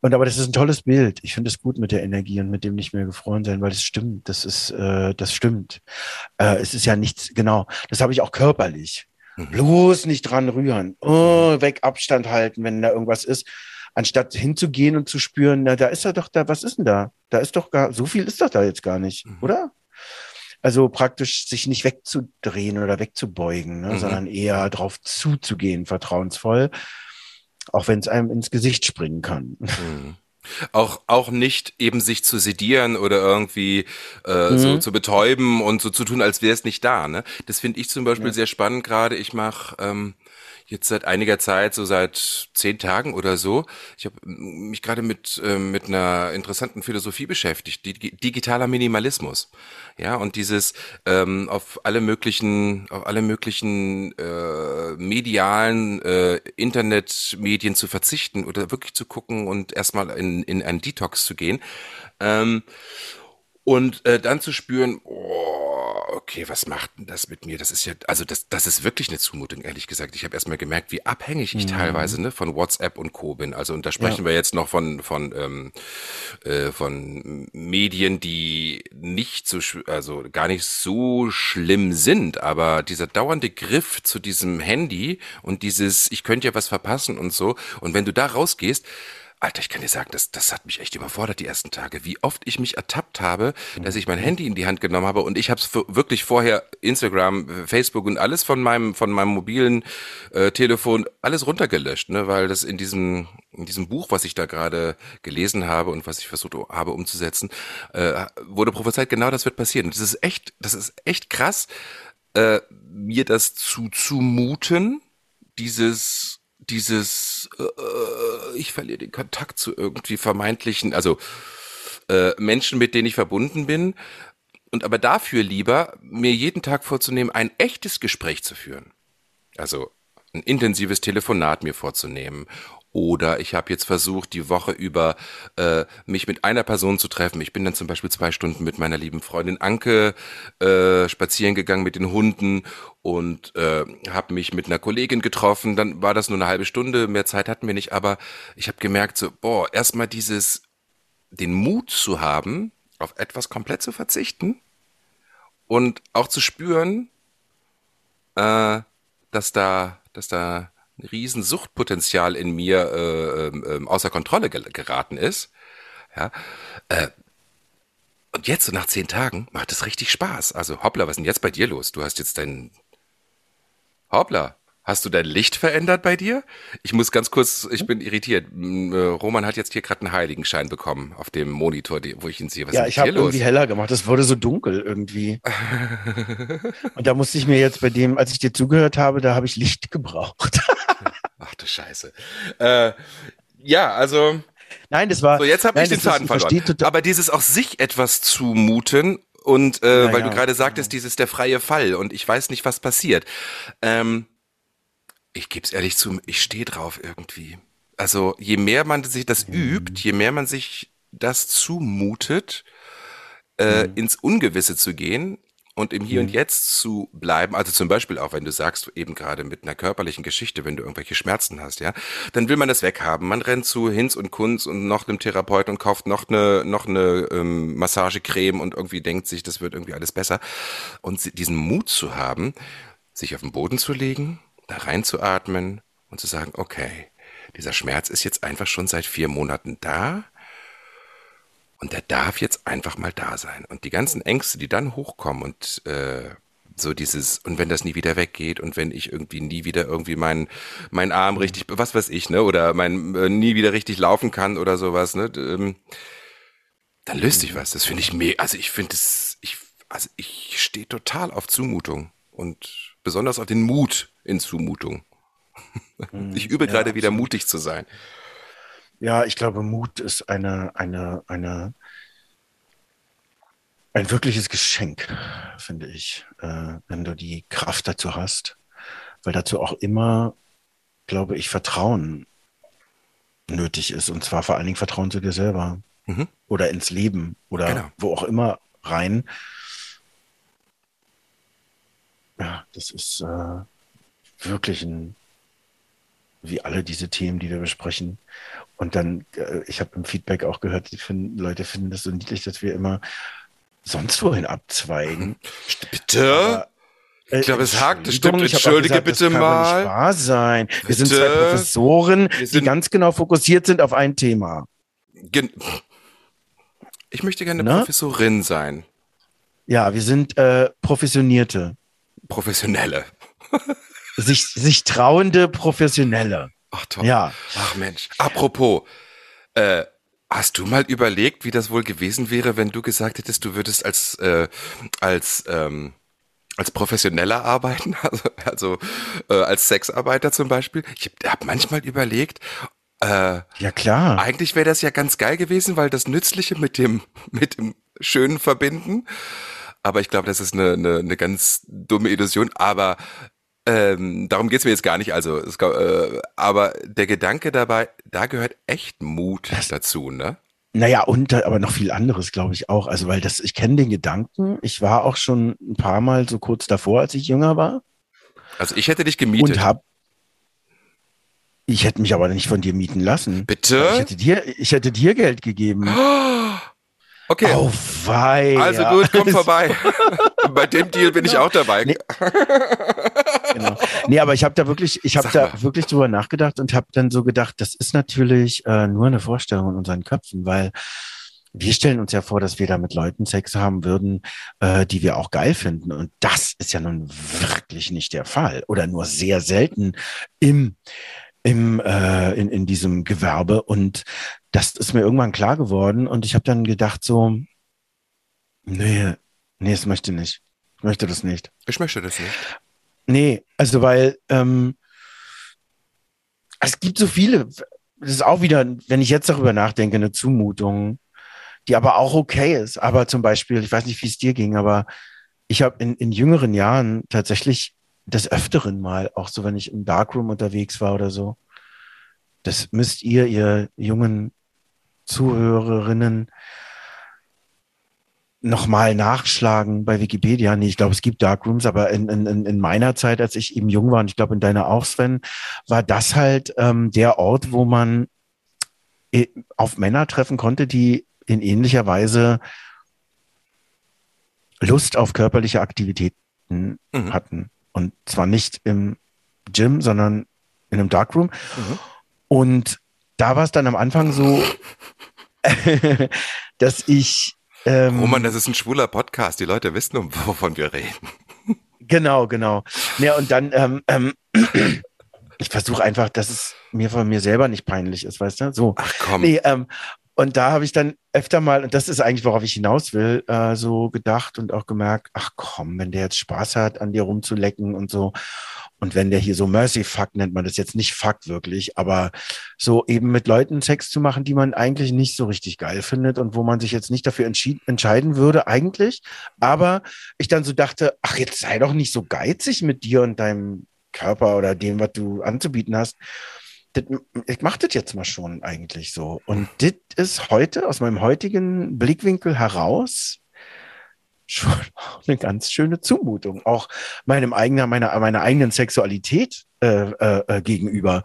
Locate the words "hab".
341.32-341.46, 369.64-369.84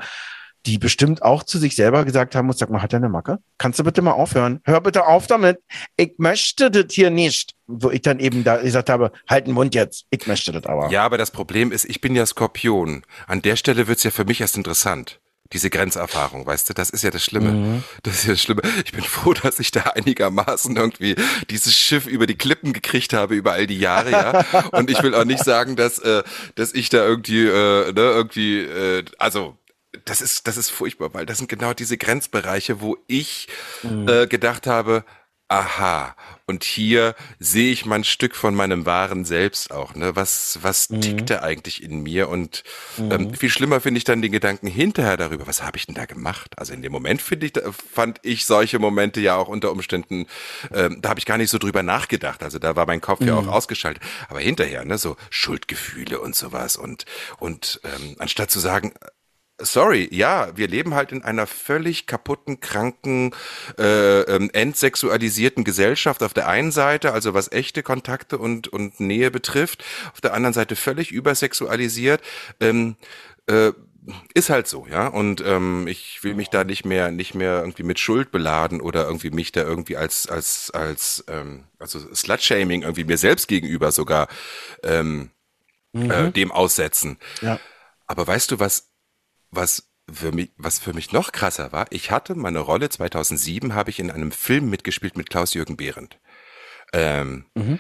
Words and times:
die 0.67 0.79
bestimmt 0.79 1.23
auch 1.23 1.43
zu 1.43 1.59
sich 1.59 1.75
selber 1.75 2.05
gesagt 2.05 2.37
haben 2.37 2.47
muss, 2.47 2.59
sag 2.59 2.71
mal, 2.71 2.83
hat 2.83 2.93
er 2.93 2.99
eine 2.99 3.09
Macke? 3.09 3.39
Kannst 3.59 3.81
du 3.81 3.85
bitte 3.85 4.03
mal 4.03 4.13
aufhören? 4.13 4.61
Hör 4.65 4.81
bitte 4.81 5.07
auf 5.07 5.27
damit. 5.27 5.59
Ich 5.97 6.15
möchte 6.19 6.71
das 6.71 6.93
hier 6.93 7.11
nicht. 7.11 7.55
Wo 7.67 7.91
ich 7.91 8.03
dann 8.03 8.21
eben 8.21 8.45
da 8.45 8.59
gesagt 8.59 8.91
habe, 8.91 9.11
halt 9.29 9.47
den 9.47 9.55
Mund 9.55 9.75
jetzt. 9.75 10.05
Ich 10.11 10.27
möchte 10.27 10.53
das 10.53 10.67
aber. 10.67 10.91
Ja, 10.91 11.05
aber 11.05 11.19
das 11.19 11.31
Problem 11.31 11.73
ist, 11.73 11.85
ich 11.87 12.01
bin 12.01 12.15
ja 12.15 12.27
Skorpion. 12.27 13.03
An 13.27 13.43
der 13.43 13.57
Stelle 13.57 13.89
wird's 13.89 14.05
ja 14.05 14.11
für 14.11 14.25
mich 14.25 14.41
erst 14.41 14.57
interessant 14.57 15.22
diese 15.53 15.71
Grenzerfahrung, 15.71 16.47
weißt 16.47 16.71
du, 16.71 16.75
das 16.75 16.91
ist 16.91 17.03
ja 17.05 17.11
das 17.11 17.25
Schlimme. 17.25 17.53
Mhm. 17.53 17.85
Das 18.03 18.15
ist 18.15 18.25
ja 18.25 18.33
das 18.33 18.43
Schlimme. 18.43 18.63
Ich 18.85 18.93
bin 18.93 19.05
froh, 19.05 19.35
dass 19.35 19.59
ich 19.59 19.71
da 19.71 19.83
einigermaßen 19.83 20.77
irgendwie 20.77 21.17
dieses 21.51 21.77
Schiff 21.77 22.07
über 22.07 22.27
die 22.27 22.37
Klippen 22.37 22.73
gekriegt 22.73 23.13
habe 23.13 23.35
über 23.35 23.53
all 23.53 23.67
die 23.67 23.79
Jahre, 23.79 24.11
ja. 24.11 24.45
Und 24.73 24.91
ich 24.91 25.03
will 25.03 25.15
auch 25.15 25.25
nicht 25.25 25.45
sagen, 25.45 25.77
dass, 25.77 25.99
äh, 25.99 26.23
dass 26.55 26.73
ich 26.73 26.89
da 26.89 27.05
irgendwie, 27.05 27.47
äh, 27.47 27.93
ne, 27.93 28.01
irgendwie, 28.01 28.61
äh, 28.61 29.05
also 29.19 29.57
das 30.05 30.21
ist, 30.21 30.47
das 30.47 30.57
ist 30.57 30.71
furchtbar, 30.71 31.13
weil 31.13 31.27
das 31.27 31.39
sind 31.39 31.49
genau 31.49 31.75
diese 31.75 31.99
Grenzbereiche, 31.99 32.81
wo 32.81 32.97
ich 33.07 33.49
mhm. 33.83 34.09
äh, 34.09 34.27
gedacht 34.27 34.67
habe, 34.67 35.05
aha, 35.53 36.17
und 36.47 36.65
hier 36.65 37.15
sehe 37.39 37.73
ich 37.73 37.85
mal 37.85 37.97
ein 37.97 38.05
Stück 38.05 38.35
von 38.35 38.55
meinem 38.55 38.87
wahren 38.87 39.25
Selbst 39.25 39.71
auch. 39.71 39.95
Ne? 39.95 40.17
Was, 40.17 40.59
was 40.63 40.89
mhm. 40.89 41.01
tickt 41.01 41.31
da 41.31 41.43
eigentlich 41.43 41.83
in 41.83 42.03
mir? 42.03 42.29
Und 42.29 42.65
ähm, 42.99 43.07
mhm. 43.07 43.13
ähm, 43.13 43.35
viel 43.35 43.51
schlimmer 43.51 43.81
finde 43.81 43.99
ich 43.99 44.05
dann 44.05 44.23
den 44.23 44.33
Gedanken 44.33 44.67
hinterher 44.67 45.17
darüber, 45.17 45.47
was 45.47 45.63
habe 45.63 45.77
ich 45.77 45.87
denn 45.87 45.95
da 45.95 46.07
gemacht? 46.07 46.59
Also 46.59 46.73
in 46.73 46.83
dem 46.83 46.93
Moment 46.93 47.21
finde 47.21 47.47
ich, 47.47 47.53
fand 47.93 48.19
ich 48.23 48.47
solche 48.47 48.79
Momente 48.79 49.21
ja 49.21 49.37
auch 49.37 49.49
unter 49.49 49.71
Umständen, 49.71 50.27
ähm, 50.73 50.99
da 51.01 51.11
habe 51.11 51.21
ich 51.21 51.27
gar 51.27 51.39
nicht 51.39 51.51
so 51.51 51.59
drüber 51.59 51.83
nachgedacht. 51.83 52.43
Also 52.43 52.59
da 52.59 52.75
war 52.75 52.87
mein 52.87 53.01
Kopf 53.01 53.21
mhm. 53.21 53.29
ja 53.29 53.35
auch 53.35 53.45
mhm. 53.45 53.51
ausgeschaltet. 53.51 54.03
Aber 54.29 54.41
hinterher, 54.41 54.85
ne, 54.85 54.99
so 54.99 55.17
Schuldgefühle 55.31 56.19
und 56.19 56.35
sowas. 56.35 56.77
Und, 56.77 57.05
und 57.39 57.81
ähm, 57.85 58.17
anstatt 58.19 58.51
zu 58.51 58.59
sagen, 58.59 58.93
sorry, 59.65 60.09
ja, 60.11 60.57
wir 60.57 60.69
leben 60.69 60.95
halt 60.95 61.13
in 61.13 61.23
einer 61.23 61.47
völlig 61.47 62.07
kaputten, 62.07 62.61
kranken, 62.61 63.35
äh, 63.79 64.21
ähm, 64.23 64.51
entsexualisierten 64.53 65.65
Gesellschaft 65.65 66.23
auf 66.23 66.35
der 66.35 66.49
einen 66.49 66.73
Seite, 66.73 67.13
also 67.13 67.35
was 67.35 67.51
echte 67.53 67.83
Kontakte 67.83 68.39
und, 68.39 68.69
und 68.69 69.01
Nähe 69.01 69.31
betrifft, 69.31 69.85
auf 70.13 70.21
der 70.21 70.35
anderen 70.35 70.55
Seite 70.55 70.77
völlig 70.77 71.13
übersexualisiert. 71.13 72.23
Ähm, 72.61 72.97
äh, 73.47 73.73
ist 74.35 74.51
halt 74.51 74.67
so, 74.67 74.87
ja. 74.91 75.07
Und 75.07 75.43
ähm, 75.47 75.87
ich 75.87 76.23
will 76.25 76.35
mich 76.35 76.49
da 76.51 76.65
nicht 76.65 76.85
mehr, 76.85 77.11
nicht 77.11 77.35
mehr 77.35 77.61
irgendwie 77.61 77.85
mit 77.85 78.01
Schuld 78.01 78.33
beladen 78.33 78.81
oder 78.81 79.05
irgendwie 79.05 79.31
mich 79.31 79.53
da 79.53 79.63
irgendwie 79.63 79.97
als, 79.97 80.27
als, 80.29 80.71
als, 80.73 81.25
ähm, 81.29 81.65
also 81.79 82.01
Slutshaming 82.13 82.83
irgendwie 82.83 83.05
mir 83.05 83.19
selbst 83.19 83.47
gegenüber 83.47 83.93
sogar 83.93 84.29
ähm, 84.83 85.31
mhm. 85.93 86.11
äh, 86.11 86.31
dem 86.33 86.51
aussetzen. 86.51 87.19
Ja. 87.41 87.61
Aber 88.07 88.27
weißt 88.27 88.51
du, 88.51 88.59
was 88.59 88.92
was 89.53 89.91
für 90.13 90.33
mich, 90.33 90.51
was 90.57 90.79
für 90.79 90.93
mich 90.93 91.13
noch 91.13 91.31
krasser 91.31 91.71
war, 91.73 91.87
ich 91.91 92.11
hatte 92.11 92.35
meine 92.35 92.59
Rolle 92.59 92.89
2007 92.89 93.75
habe 93.75 93.91
ich 93.91 94.01
in 94.01 94.11
einem 94.11 94.33
Film 94.33 94.69
mitgespielt 94.69 95.17
mit 95.17 95.31
Klaus-Jürgen 95.31 95.77
Behrendt. 95.77 96.19
Ähm, 96.93 97.47
mhm. 97.55 97.79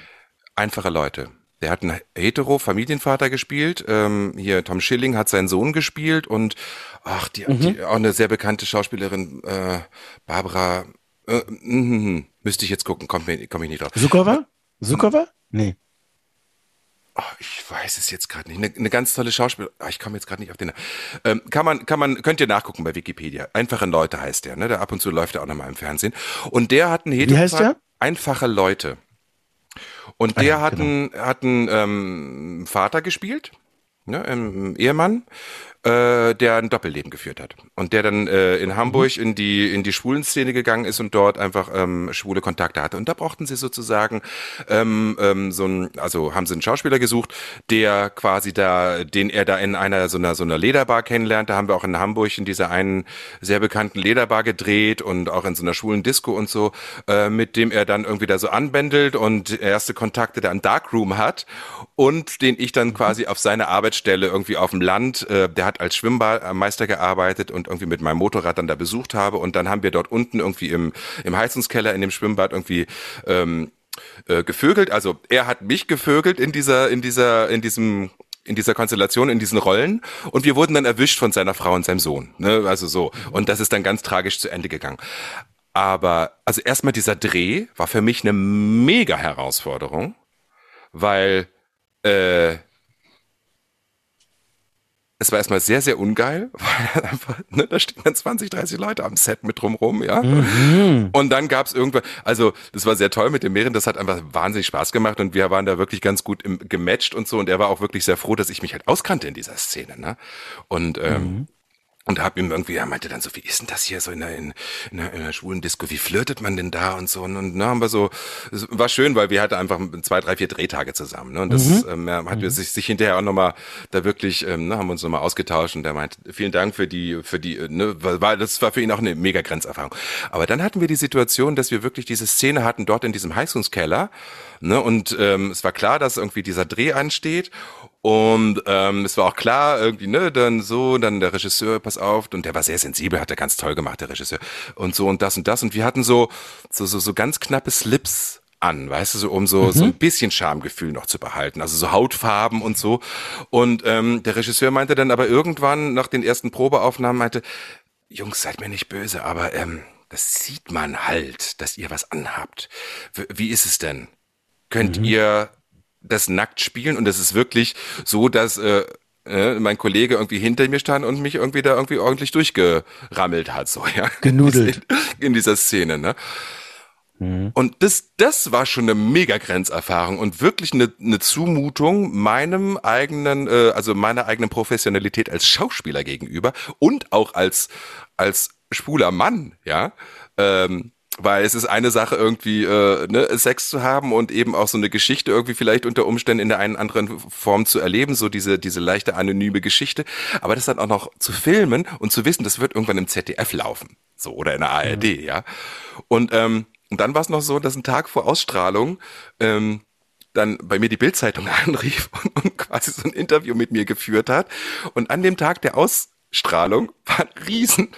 Einfache 0.54 0.90
Leute. 0.90 1.30
Der 1.60 1.70
hat 1.70 1.82
einen 1.82 2.00
hetero-Familienvater 2.16 3.30
gespielt. 3.30 3.84
Ähm, 3.86 4.34
hier 4.36 4.64
Tom 4.64 4.80
Schilling 4.80 5.16
hat 5.16 5.28
seinen 5.28 5.48
Sohn 5.48 5.72
gespielt 5.72 6.26
und 6.26 6.56
ach, 7.04 7.28
die, 7.28 7.44
mhm. 7.46 7.60
die 7.60 7.82
auch 7.82 7.96
eine 7.96 8.12
sehr 8.12 8.28
bekannte 8.28 8.66
Schauspielerin, 8.66 9.42
äh, 9.44 9.80
Barbara, 10.26 10.86
äh, 11.28 11.42
mh, 11.48 12.24
müsste 12.42 12.64
ich 12.64 12.70
jetzt 12.70 12.84
gucken, 12.84 13.08
kommt 13.08 13.26
mir, 13.26 13.46
komm 13.46 13.62
ich 13.62 13.70
nicht 13.70 13.82
drauf. 13.82 13.92
Sukova? 13.94 14.46
Sukova? 14.80 15.28
Nee. 15.50 15.76
Oh, 17.14 17.22
ich 17.38 17.62
weiß 17.68 17.98
es 17.98 18.10
jetzt 18.10 18.28
gerade 18.28 18.48
nicht. 18.48 18.58
Eine, 18.58 18.72
eine, 18.74 18.88
ganz 18.88 19.12
tolle 19.12 19.30
Schauspielerin. 19.32 19.74
Oh, 19.80 19.86
ich 19.88 19.98
komme 19.98 20.16
jetzt 20.16 20.26
gerade 20.26 20.40
nicht 20.40 20.50
auf 20.50 20.56
den. 20.56 20.72
Ähm, 21.24 21.42
kann 21.50 21.66
man, 21.66 21.84
kann 21.84 21.98
man, 21.98 22.22
könnt 22.22 22.40
ihr 22.40 22.46
nachgucken 22.46 22.84
bei 22.84 22.94
Wikipedia. 22.94 23.48
Einfache 23.52 23.84
Leute 23.84 24.20
heißt 24.20 24.46
der, 24.46 24.56
ne? 24.56 24.68
Der 24.68 24.80
ab 24.80 24.92
und 24.92 25.02
zu 25.02 25.10
läuft 25.10 25.34
er 25.34 25.42
auch 25.42 25.46
nochmal 25.46 25.68
im 25.68 25.74
Fernsehen. 25.74 26.14
Und 26.50 26.70
der 26.70 26.90
hat 26.90 27.04
einen 27.04 27.18
Wie 27.18 27.36
heißt 27.36 27.58
der? 27.58 27.76
Einfache 27.98 28.46
Leute. 28.46 28.96
Und 30.16 30.36
der 30.36 30.42
ah, 30.42 30.46
ja, 30.46 30.60
hat, 30.62 30.76
genau. 30.76 30.84
einen, 30.84 31.14
hat 31.14 31.42
einen 31.42 31.68
ähm, 31.70 32.66
Vater 32.66 33.02
gespielt, 33.02 33.52
ne, 34.06 34.24
einen 34.24 34.76
Ehemann, 34.76 35.24
äh, 35.84 36.34
der 36.34 36.56
ein 36.56 36.68
Doppelleben 36.68 37.10
geführt 37.10 37.40
hat. 37.40 37.56
Und 37.74 37.92
der 37.92 38.02
dann 38.02 38.28
äh, 38.28 38.56
in 38.58 38.76
Hamburg 38.76 39.16
in 39.16 39.34
die 39.34 39.74
in 39.74 39.82
die 39.82 39.92
schwulen 39.92 40.22
Szene 40.22 40.52
gegangen 40.52 40.84
ist 40.84 41.00
und 41.00 41.14
dort 41.14 41.38
einfach 41.38 41.70
ähm, 41.74 42.10
schwule 42.12 42.40
Kontakte 42.40 42.82
hatte. 42.82 42.96
Und 42.96 43.08
da 43.08 43.14
brauchten 43.14 43.46
sie 43.46 43.56
sozusagen 43.56 44.22
ähm, 44.68 45.16
ähm, 45.20 45.50
so 45.50 45.66
ein 45.66 45.90
also 45.96 46.34
haben 46.34 46.46
sie 46.46 46.54
einen 46.54 46.62
Schauspieler 46.62 46.98
gesucht 46.98 47.34
der 47.70 48.10
quasi 48.10 48.52
da 48.52 49.04
den 49.04 49.30
er 49.30 49.44
da 49.44 49.58
in 49.58 49.74
einer 49.74 50.08
so 50.08 50.18
einer 50.18 50.34
so 50.34 50.44
einer 50.44 50.58
Lederbar 50.58 51.02
kennenlernt. 51.02 51.50
Da 51.50 51.56
haben 51.56 51.68
wir 51.68 51.74
auch 51.74 51.84
in 51.84 51.98
Hamburg 51.98 52.38
in 52.38 52.44
dieser 52.44 52.70
einen 52.70 53.04
sehr 53.40 53.58
bekannten 53.58 53.98
Lederbar 53.98 54.44
gedreht 54.44 55.02
und 55.02 55.28
auch 55.28 55.44
in 55.44 55.54
so 55.54 55.62
einer 55.62 55.74
schwulen 55.74 56.02
Disco 56.02 56.32
und 56.32 56.48
so 56.48 56.72
äh, 57.08 57.28
mit 57.28 57.56
dem 57.56 57.72
er 57.72 57.84
dann 57.84 58.04
irgendwie 58.04 58.26
da 58.26 58.38
so 58.38 58.48
anbändelt 58.48 59.16
und 59.16 59.60
erste 59.60 59.94
Kontakte 59.94 60.40
da 60.40 60.52
im 60.52 60.62
Darkroom 60.62 61.18
hat 61.18 61.46
und 61.96 62.40
den 62.40 62.54
ich 62.58 62.72
dann 62.72 62.94
quasi 62.94 63.26
auf 63.26 63.38
seine 63.38 63.68
Arbeitsstelle 63.68 64.28
irgendwie 64.28 64.56
auf 64.56 64.70
dem 64.70 64.80
Land 64.80 65.28
äh, 65.28 65.48
der 65.48 65.64
hat 65.64 65.71
hat 65.72 65.80
als 65.80 65.96
Schwimmmeister 65.96 66.86
gearbeitet 66.86 67.50
und 67.50 67.66
irgendwie 67.66 67.86
mit 67.86 68.00
meinem 68.00 68.18
Motorrad 68.18 68.58
dann 68.58 68.66
da 68.66 68.74
besucht 68.74 69.14
habe. 69.14 69.38
Und 69.38 69.56
dann 69.56 69.68
haben 69.68 69.82
wir 69.82 69.90
dort 69.90 70.10
unten 70.10 70.40
irgendwie 70.40 70.68
im, 70.68 70.92
im 71.24 71.36
Heizungskeller 71.36 71.94
in 71.94 72.00
dem 72.00 72.10
Schwimmbad 72.10 72.52
irgendwie 72.52 72.86
ähm, 73.26 73.72
äh, 74.26 74.44
gevögelt. 74.44 74.90
Also 74.90 75.18
er 75.28 75.46
hat 75.46 75.62
mich 75.62 75.86
gevögelt 75.86 76.38
in 76.38 76.52
dieser, 76.52 76.90
in 76.90 77.00
dieser, 77.02 77.48
in 77.48 77.60
diesem 77.60 78.10
in 78.44 78.56
dieser 78.56 78.74
Konstellation, 78.74 79.28
in 79.28 79.38
diesen 79.38 79.56
Rollen. 79.56 80.00
Und 80.32 80.44
wir 80.44 80.56
wurden 80.56 80.74
dann 80.74 80.84
erwischt 80.84 81.20
von 81.20 81.30
seiner 81.30 81.54
Frau 81.54 81.74
und 81.74 81.84
seinem 81.84 82.00
Sohn. 82.00 82.34
Ne? 82.38 82.64
Also 82.66 82.88
so. 82.88 83.12
Und 83.30 83.48
das 83.48 83.60
ist 83.60 83.72
dann 83.72 83.84
ganz 83.84 84.02
tragisch 84.02 84.40
zu 84.40 84.50
Ende 84.50 84.68
gegangen. 84.68 84.98
Aber 85.74 86.32
also 86.44 86.60
erstmal 86.60 86.92
dieser 86.92 87.14
Dreh 87.14 87.66
war 87.76 87.86
für 87.86 88.02
mich 88.02 88.24
eine 88.24 88.32
mega 88.32 89.16
Herausforderung, 89.16 90.16
weil 90.90 91.46
äh, 92.02 92.56
es 95.22 95.32
war 95.32 95.38
erstmal 95.38 95.60
sehr, 95.60 95.80
sehr 95.80 95.98
ungeil, 95.98 96.50
weil 96.94 97.02
einfach, 97.04 97.40
ne, 97.50 97.66
da 97.66 97.78
stehen 97.78 98.02
dann 98.04 98.14
20, 98.14 98.50
30 98.50 98.78
Leute 98.78 99.04
am 99.04 99.16
Set 99.16 99.44
mit 99.44 99.60
drumrum, 99.60 100.02
ja. 100.02 100.22
Mhm. 100.22 101.10
Und 101.12 101.30
dann 101.30 101.48
gab 101.48 101.66
es 101.66 101.72
irgendwann, 101.72 102.02
also 102.24 102.52
das 102.72 102.84
war 102.84 102.96
sehr 102.96 103.10
toll 103.10 103.30
mit 103.30 103.42
dem 103.42 103.52
Meeren, 103.52 103.72
das 103.72 103.86
hat 103.86 103.96
einfach 103.96 104.20
wahnsinnig 104.32 104.66
Spaß 104.66 104.92
gemacht 104.92 105.20
und 105.20 105.34
wir 105.34 105.50
waren 105.50 105.64
da 105.64 105.78
wirklich 105.78 106.00
ganz 106.00 106.24
gut 106.24 106.42
im, 106.42 106.58
gematcht 106.68 107.14
und 107.14 107.26
so 107.26 107.38
und 107.38 107.48
er 107.48 107.58
war 107.58 107.68
auch 107.68 107.80
wirklich 107.80 108.04
sehr 108.04 108.16
froh, 108.16 108.36
dass 108.36 108.50
ich 108.50 108.62
mich 108.62 108.72
halt 108.72 108.86
auskannte 108.88 109.28
in 109.28 109.34
dieser 109.34 109.56
Szene, 109.56 109.98
ne? 109.98 110.16
Und 110.68 110.98
ähm, 110.98 111.22
mhm. 111.22 111.46
Und 112.04 112.20
hab 112.20 112.36
ihm 112.36 112.50
irgendwie, 112.50 112.74
er 112.74 112.86
meinte 112.86 113.08
dann 113.08 113.20
so, 113.20 113.30
wie 113.34 113.40
ist 113.40 113.60
denn 113.60 113.68
das 113.68 113.84
hier 113.84 114.00
so 114.00 114.10
in 114.10 114.20
der, 114.20 114.36
in, 114.36 114.54
in 114.90 114.96
der, 114.96 115.12
in 115.12 115.22
der 115.22 115.32
schwulen 115.32 115.60
Disco, 115.60 115.88
wie 115.88 115.98
flirtet 115.98 116.40
man 116.40 116.56
denn 116.56 116.72
da 116.72 116.94
und 116.94 117.08
so 117.08 117.22
und, 117.22 117.36
und 117.36 117.54
ne, 117.54 117.64
haben 117.64 117.80
wir 117.80 117.88
so, 117.88 118.10
es 118.50 118.66
war 118.70 118.88
schön, 118.88 119.14
weil 119.14 119.30
wir 119.30 119.40
hatten 119.40 119.54
einfach 119.54 119.78
zwei, 120.02 120.20
drei, 120.20 120.36
vier 120.36 120.48
Drehtage 120.48 120.94
zusammen, 120.94 121.32
ne, 121.32 121.42
und 121.42 121.52
das 121.52 121.64
mhm. 121.64 122.08
ähm, 122.08 122.28
hat 122.28 122.40
mhm. 122.40 122.50
sich, 122.50 122.70
sich 122.70 122.86
hinterher 122.86 123.18
auch 123.18 123.22
nochmal 123.22 123.54
da 123.92 124.02
wirklich, 124.02 124.44
ähm, 124.46 124.66
ne, 124.68 124.78
haben 124.78 124.90
uns 124.90 125.02
nochmal 125.02 125.20
ausgetauscht 125.20 125.76
und 125.76 125.84
der 125.84 125.94
meint, 125.94 126.16
vielen 126.30 126.50
Dank 126.50 126.74
für 126.74 126.88
die, 126.88 127.20
für 127.22 127.38
die, 127.38 127.56
ne, 127.68 127.94
weil 128.00 128.36
das 128.36 128.60
war 128.62 128.72
für 128.72 128.80
ihn 128.80 128.90
auch 128.90 128.98
eine 128.98 129.14
mega 129.14 129.42
Grenzerfahrung. 129.42 129.94
Aber 130.32 130.46
dann 130.46 130.60
hatten 130.60 130.80
wir 130.80 130.88
die 130.88 130.96
Situation, 130.96 131.54
dass 131.54 131.70
wir 131.70 131.84
wirklich 131.84 132.06
diese 132.06 132.26
Szene 132.26 132.64
hatten 132.64 132.84
dort 132.84 133.04
in 133.04 133.12
diesem 133.12 133.36
Heizungskeller, 133.36 134.10
ne, 134.60 134.80
und 134.80 135.16
ähm, 135.20 135.52
es 135.52 135.62
war 135.62 135.72
klar, 135.72 136.00
dass 136.00 136.16
irgendwie 136.16 136.42
dieser 136.42 136.64
Dreh 136.64 136.94
ansteht 136.94 137.52
und 138.02 138.60
ähm, 138.66 139.04
es 139.04 139.16
war 139.16 139.26
auch 139.26 139.36
klar, 139.36 139.80
irgendwie, 139.80 140.08
ne, 140.08 140.32
dann 140.32 140.60
so, 140.60 140.98
dann 140.98 141.20
der 141.20 141.32
Regisseur, 141.32 141.78
pass 141.78 141.98
auf, 141.98 142.28
und 142.34 142.44
der 142.44 142.54
war 142.54 142.64
sehr 142.64 142.78
sensibel, 142.78 143.20
hat 143.20 143.30
er 143.30 143.36
ganz 143.36 143.56
toll 143.56 143.76
gemacht, 143.76 144.00
der 144.00 144.10
Regisseur. 144.10 144.40
Und 144.74 144.96
so 144.96 145.08
und 145.08 145.22
das 145.22 145.36
und 145.36 145.46
das. 145.46 145.62
Und 145.62 145.72
wir 145.72 145.84
hatten 145.84 146.02
so, 146.02 146.28
so, 146.68 146.84
so, 146.84 146.98
so 146.98 147.14
ganz 147.14 147.38
knappe 147.38 147.70
Slips 147.70 148.42
an, 148.58 148.90
weißt 148.90 149.14
du, 149.14 149.18
so 149.18 149.30
um 149.30 149.46
so, 149.46 149.64
mhm. 149.64 149.72
so 149.72 149.84
ein 149.84 149.94
bisschen 149.94 150.32
Schamgefühl 150.32 150.90
noch 150.90 151.06
zu 151.06 151.20
behalten. 151.20 151.60
Also 151.60 151.76
so 151.76 151.92
Hautfarben 151.92 152.60
und 152.60 152.76
so. 152.76 153.00
Und 153.50 153.84
ähm, 153.86 154.24
der 154.24 154.34
Regisseur 154.34 154.72
meinte 154.72 154.96
dann 154.96 155.12
aber 155.12 155.28
irgendwann 155.28 155.94
nach 155.94 156.08
den 156.08 156.24
ersten 156.24 156.50
Probeaufnahmen, 156.50 157.18
meinte, 157.18 157.42
Jungs, 158.08 158.42
seid 158.42 158.60
mir 158.60 158.68
nicht 158.68 158.88
böse, 158.88 159.24
aber 159.24 159.54
ähm, 159.54 159.82
das 160.08 160.34
sieht 160.44 160.72
man 160.72 161.06
halt, 161.06 161.60
dass 161.60 161.78
ihr 161.78 161.88
was 161.90 162.10
anhabt. 162.10 162.68
Wie 163.32 163.50
ist 163.50 163.64
es 163.64 163.78
denn? 163.78 164.08
Könnt 164.70 164.98
mhm. 164.98 165.04
ihr 165.04 165.50
das 166.02 166.28
nackt 166.28 166.60
spielen 166.60 166.96
und 166.96 167.06
es 167.08 167.18
ist 167.18 167.34
wirklich 167.34 167.74
so, 168.04 168.28
dass 168.28 168.58
äh, 168.58 168.84
äh, 169.24 169.54
mein 169.60 169.78
Kollege 169.78 170.14
irgendwie 170.14 170.38
hinter 170.38 170.68
mir 170.68 170.78
stand 170.78 171.04
und 171.04 171.20
mich 171.20 171.36
irgendwie 171.36 171.62
da 171.62 171.74
irgendwie 171.74 171.98
ordentlich 171.98 172.32
durchgerammelt 172.32 173.54
hat, 173.54 173.68
so 173.68 173.84
ja. 173.96 174.10
Genudelt. 174.20 174.82
In 175.18 175.32
dieser 175.32 175.56
Szene, 175.56 175.98
ne? 175.98 176.14
Mhm. 177.22 177.52
Und 177.54 177.76
das, 177.80 178.14
das 178.16 178.50
war 178.50 178.66
schon 178.66 178.84
eine 178.84 178.94
mega 178.94 179.38
Grenzerfahrung 179.38 180.18
und 180.18 180.40
wirklich 180.40 180.72
eine, 180.72 180.92
eine 181.00 181.20
Zumutung 181.20 182.16
meinem 182.16 182.76
eigenen, 182.78 183.46
äh, 183.46 183.70
also 183.74 183.94
meiner 183.94 184.26
eigenen 184.26 184.50
Professionalität 184.50 185.30
als 185.30 185.46
Schauspieler 185.46 186.02
gegenüber 186.02 186.52
und 186.80 187.12
auch 187.12 187.34
als, 187.34 187.68
als 188.16 188.50
schwuler 188.72 189.12
Mann, 189.12 189.56
ja. 189.64 189.92
Ähm, 190.36 190.92
weil 191.24 191.44
es 191.44 191.54
ist 191.54 191.66
eine 191.66 191.90
Sache 191.90 192.16
irgendwie 192.16 192.64
äh, 192.64 193.06
ne, 193.08 193.28
Sex 193.38 193.70
zu 193.70 193.82
haben 193.82 194.12
und 194.12 194.30
eben 194.30 194.54
auch 194.54 194.68
so 194.68 194.78
eine 194.78 194.90
Geschichte 194.90 195.30
irgendwie 195.30 195.54
vielleicht 195.54 195.86
unter 195.86 196.06
Umständen 196.06 196.42
in 196.42 196.48
der 196.48 196.58
einen 196.58 196.76
anderen 196.76 197.18
Form 197.18 197.66
zu 197.66 197.78
erleben, 197.78 198.14
so 198.14 198.28
diese 198.28 198.58
diese 198.58 198.80
leichte 198.80 199.14
anonyme 199.14 199.60
Geschichte, 199.60 200.04
aber 200.40 200.54
das 200.54 200.66
dann 200.66 200.78
auch 200.78 200.86
noch 200.86 201.10
zu 201.18 201.32
filmen 201.32 201.86
und 201.98 202.12
zu 202.12 202.24
wissen, 202.24 202.44
das 202.44 202.58
wird 202.58 202.74
irgendwann 202.74 202.98
im 202.98 203.08
ZDF 203.08 203.52
laufen, 203.52 203.96
so 204.16 204.34
oder 204.34 204.54
in 204.54 204.60
der 204.60 204.70
ARD, 204.70 205.04
mhm. 205.04 205.20
ja. 205.20 205.44
Und 206.08 206.30
ähm, 206.32 206.66
und 206.90 207.00
dann 207.00 207.14
war 207.14 207.22
es 207.22 207.30
noch 207.30 207.40
so, 207.40 207.58
dass 207.58 207.74
ein 207.74 207.82
Tag 207.82 208.06
vor 208.06 208.26
Ausstrahlung 208.26 208.98
ähm, 209.40 209.80
dann 210.34 210.58
bei 210.62 210.78
mir 210.78 210.88
die 210.88 210.96
Bildzeitung 210.96 211.48
anrief 211.66 212.10
und, 212.22 212.44
und 212.44 212.58
quasi 212.58 212.90
so 212.90 213.04
ein 213.04 213.12
Interview 213.12 213.54
mit 213.54 213.72
mir 213.72 213.84
geführt 213.84 214.28
hat 214.28 214.48
und 214.94 215.10
an 215.10 215.22
dem 215.22 215.36
Tag 215.36 215.62
der 215.62 215.76
Aus 215.76 216.10
Strahlung 216.32 216.90
war 217.06 217.20
ein 217.20 217.44
riesen, 217.46 217.88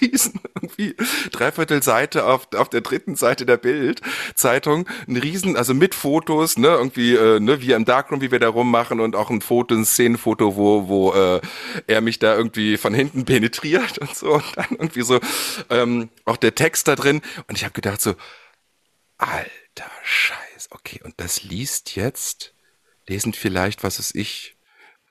riesen, 0.00 0.40
irgendwie 0.54 0.96
dreiviertel 1.30 1.82
Seite 1.82 2.26
auf, 2.26 2.48
auf 2.54 2.68
der 2.68 2.80
dritten 2.80 3.14
Seite 3.14 3.46
der 3.46 3.56
Bild-Zeitung, 3.56 4.88
ein 5.06 5.16
riesen, 5.16 5.56
also 5.56 5.72
mit 5.72 5.94
Fotos, 5.94 6.58
ne, 6.58 6.68
irgendwie, 6.68 7.14
äh, 7.14 7.38
ne, 7.38 7.62
wie 7.62 7.72
im 7.72 7.84
Darkroom, 7.84 8.20
wie 8.20 8.32
wir 8.32 8.40
da 8.40 8.48
rummachen 8.48 9.00
und 9.00 9.14
auch 9.14 9.30
ein 9.30 9.40
Foto, 9.40 9.74
ein 9.74 9.84
Szenenfoto, 9.84 10.56
wo, 10.56 10.88
wo 10.88 11.12
äh, 11.12 11.40
er 11.86 12.00
mich 12.00 12.18
da 12.18 12.36
irgendwie 12.36 12.76
von 12.76 12.92
hinten 12.92 13.24
penetriert 13.24 13.98
und 13.98 14.14
so 14.14 14.34
und 14.34 14.56
dann 14.56 14.70
irgendwie 14.70 15.02
so 15.02 15.20
ähm, 15.70 16.10
auch 16.24 16.36
der 16.36 16.56
Text 16.56 16.88
da 16.88 16.96
drin. 16.96 17.22
Und 17.46 17.56
ich 17.56 17.64
habe 17.64 17.72
gedacht 17.72 18.00
so, 18.00 18.14
alter 19.16 19.90
Scheiß, 20.02 20.68
okay, 20.70 21.00
und 21.04 21.14
das 21.18 21.44
liest 21.44 21.94
jetzt, 21.94 22.52
lesen 23.06 23.32
vielleicht, 23.32 23.84
was 23.84 24.00
ist 24.00 24.16
ich, 24.16 24.55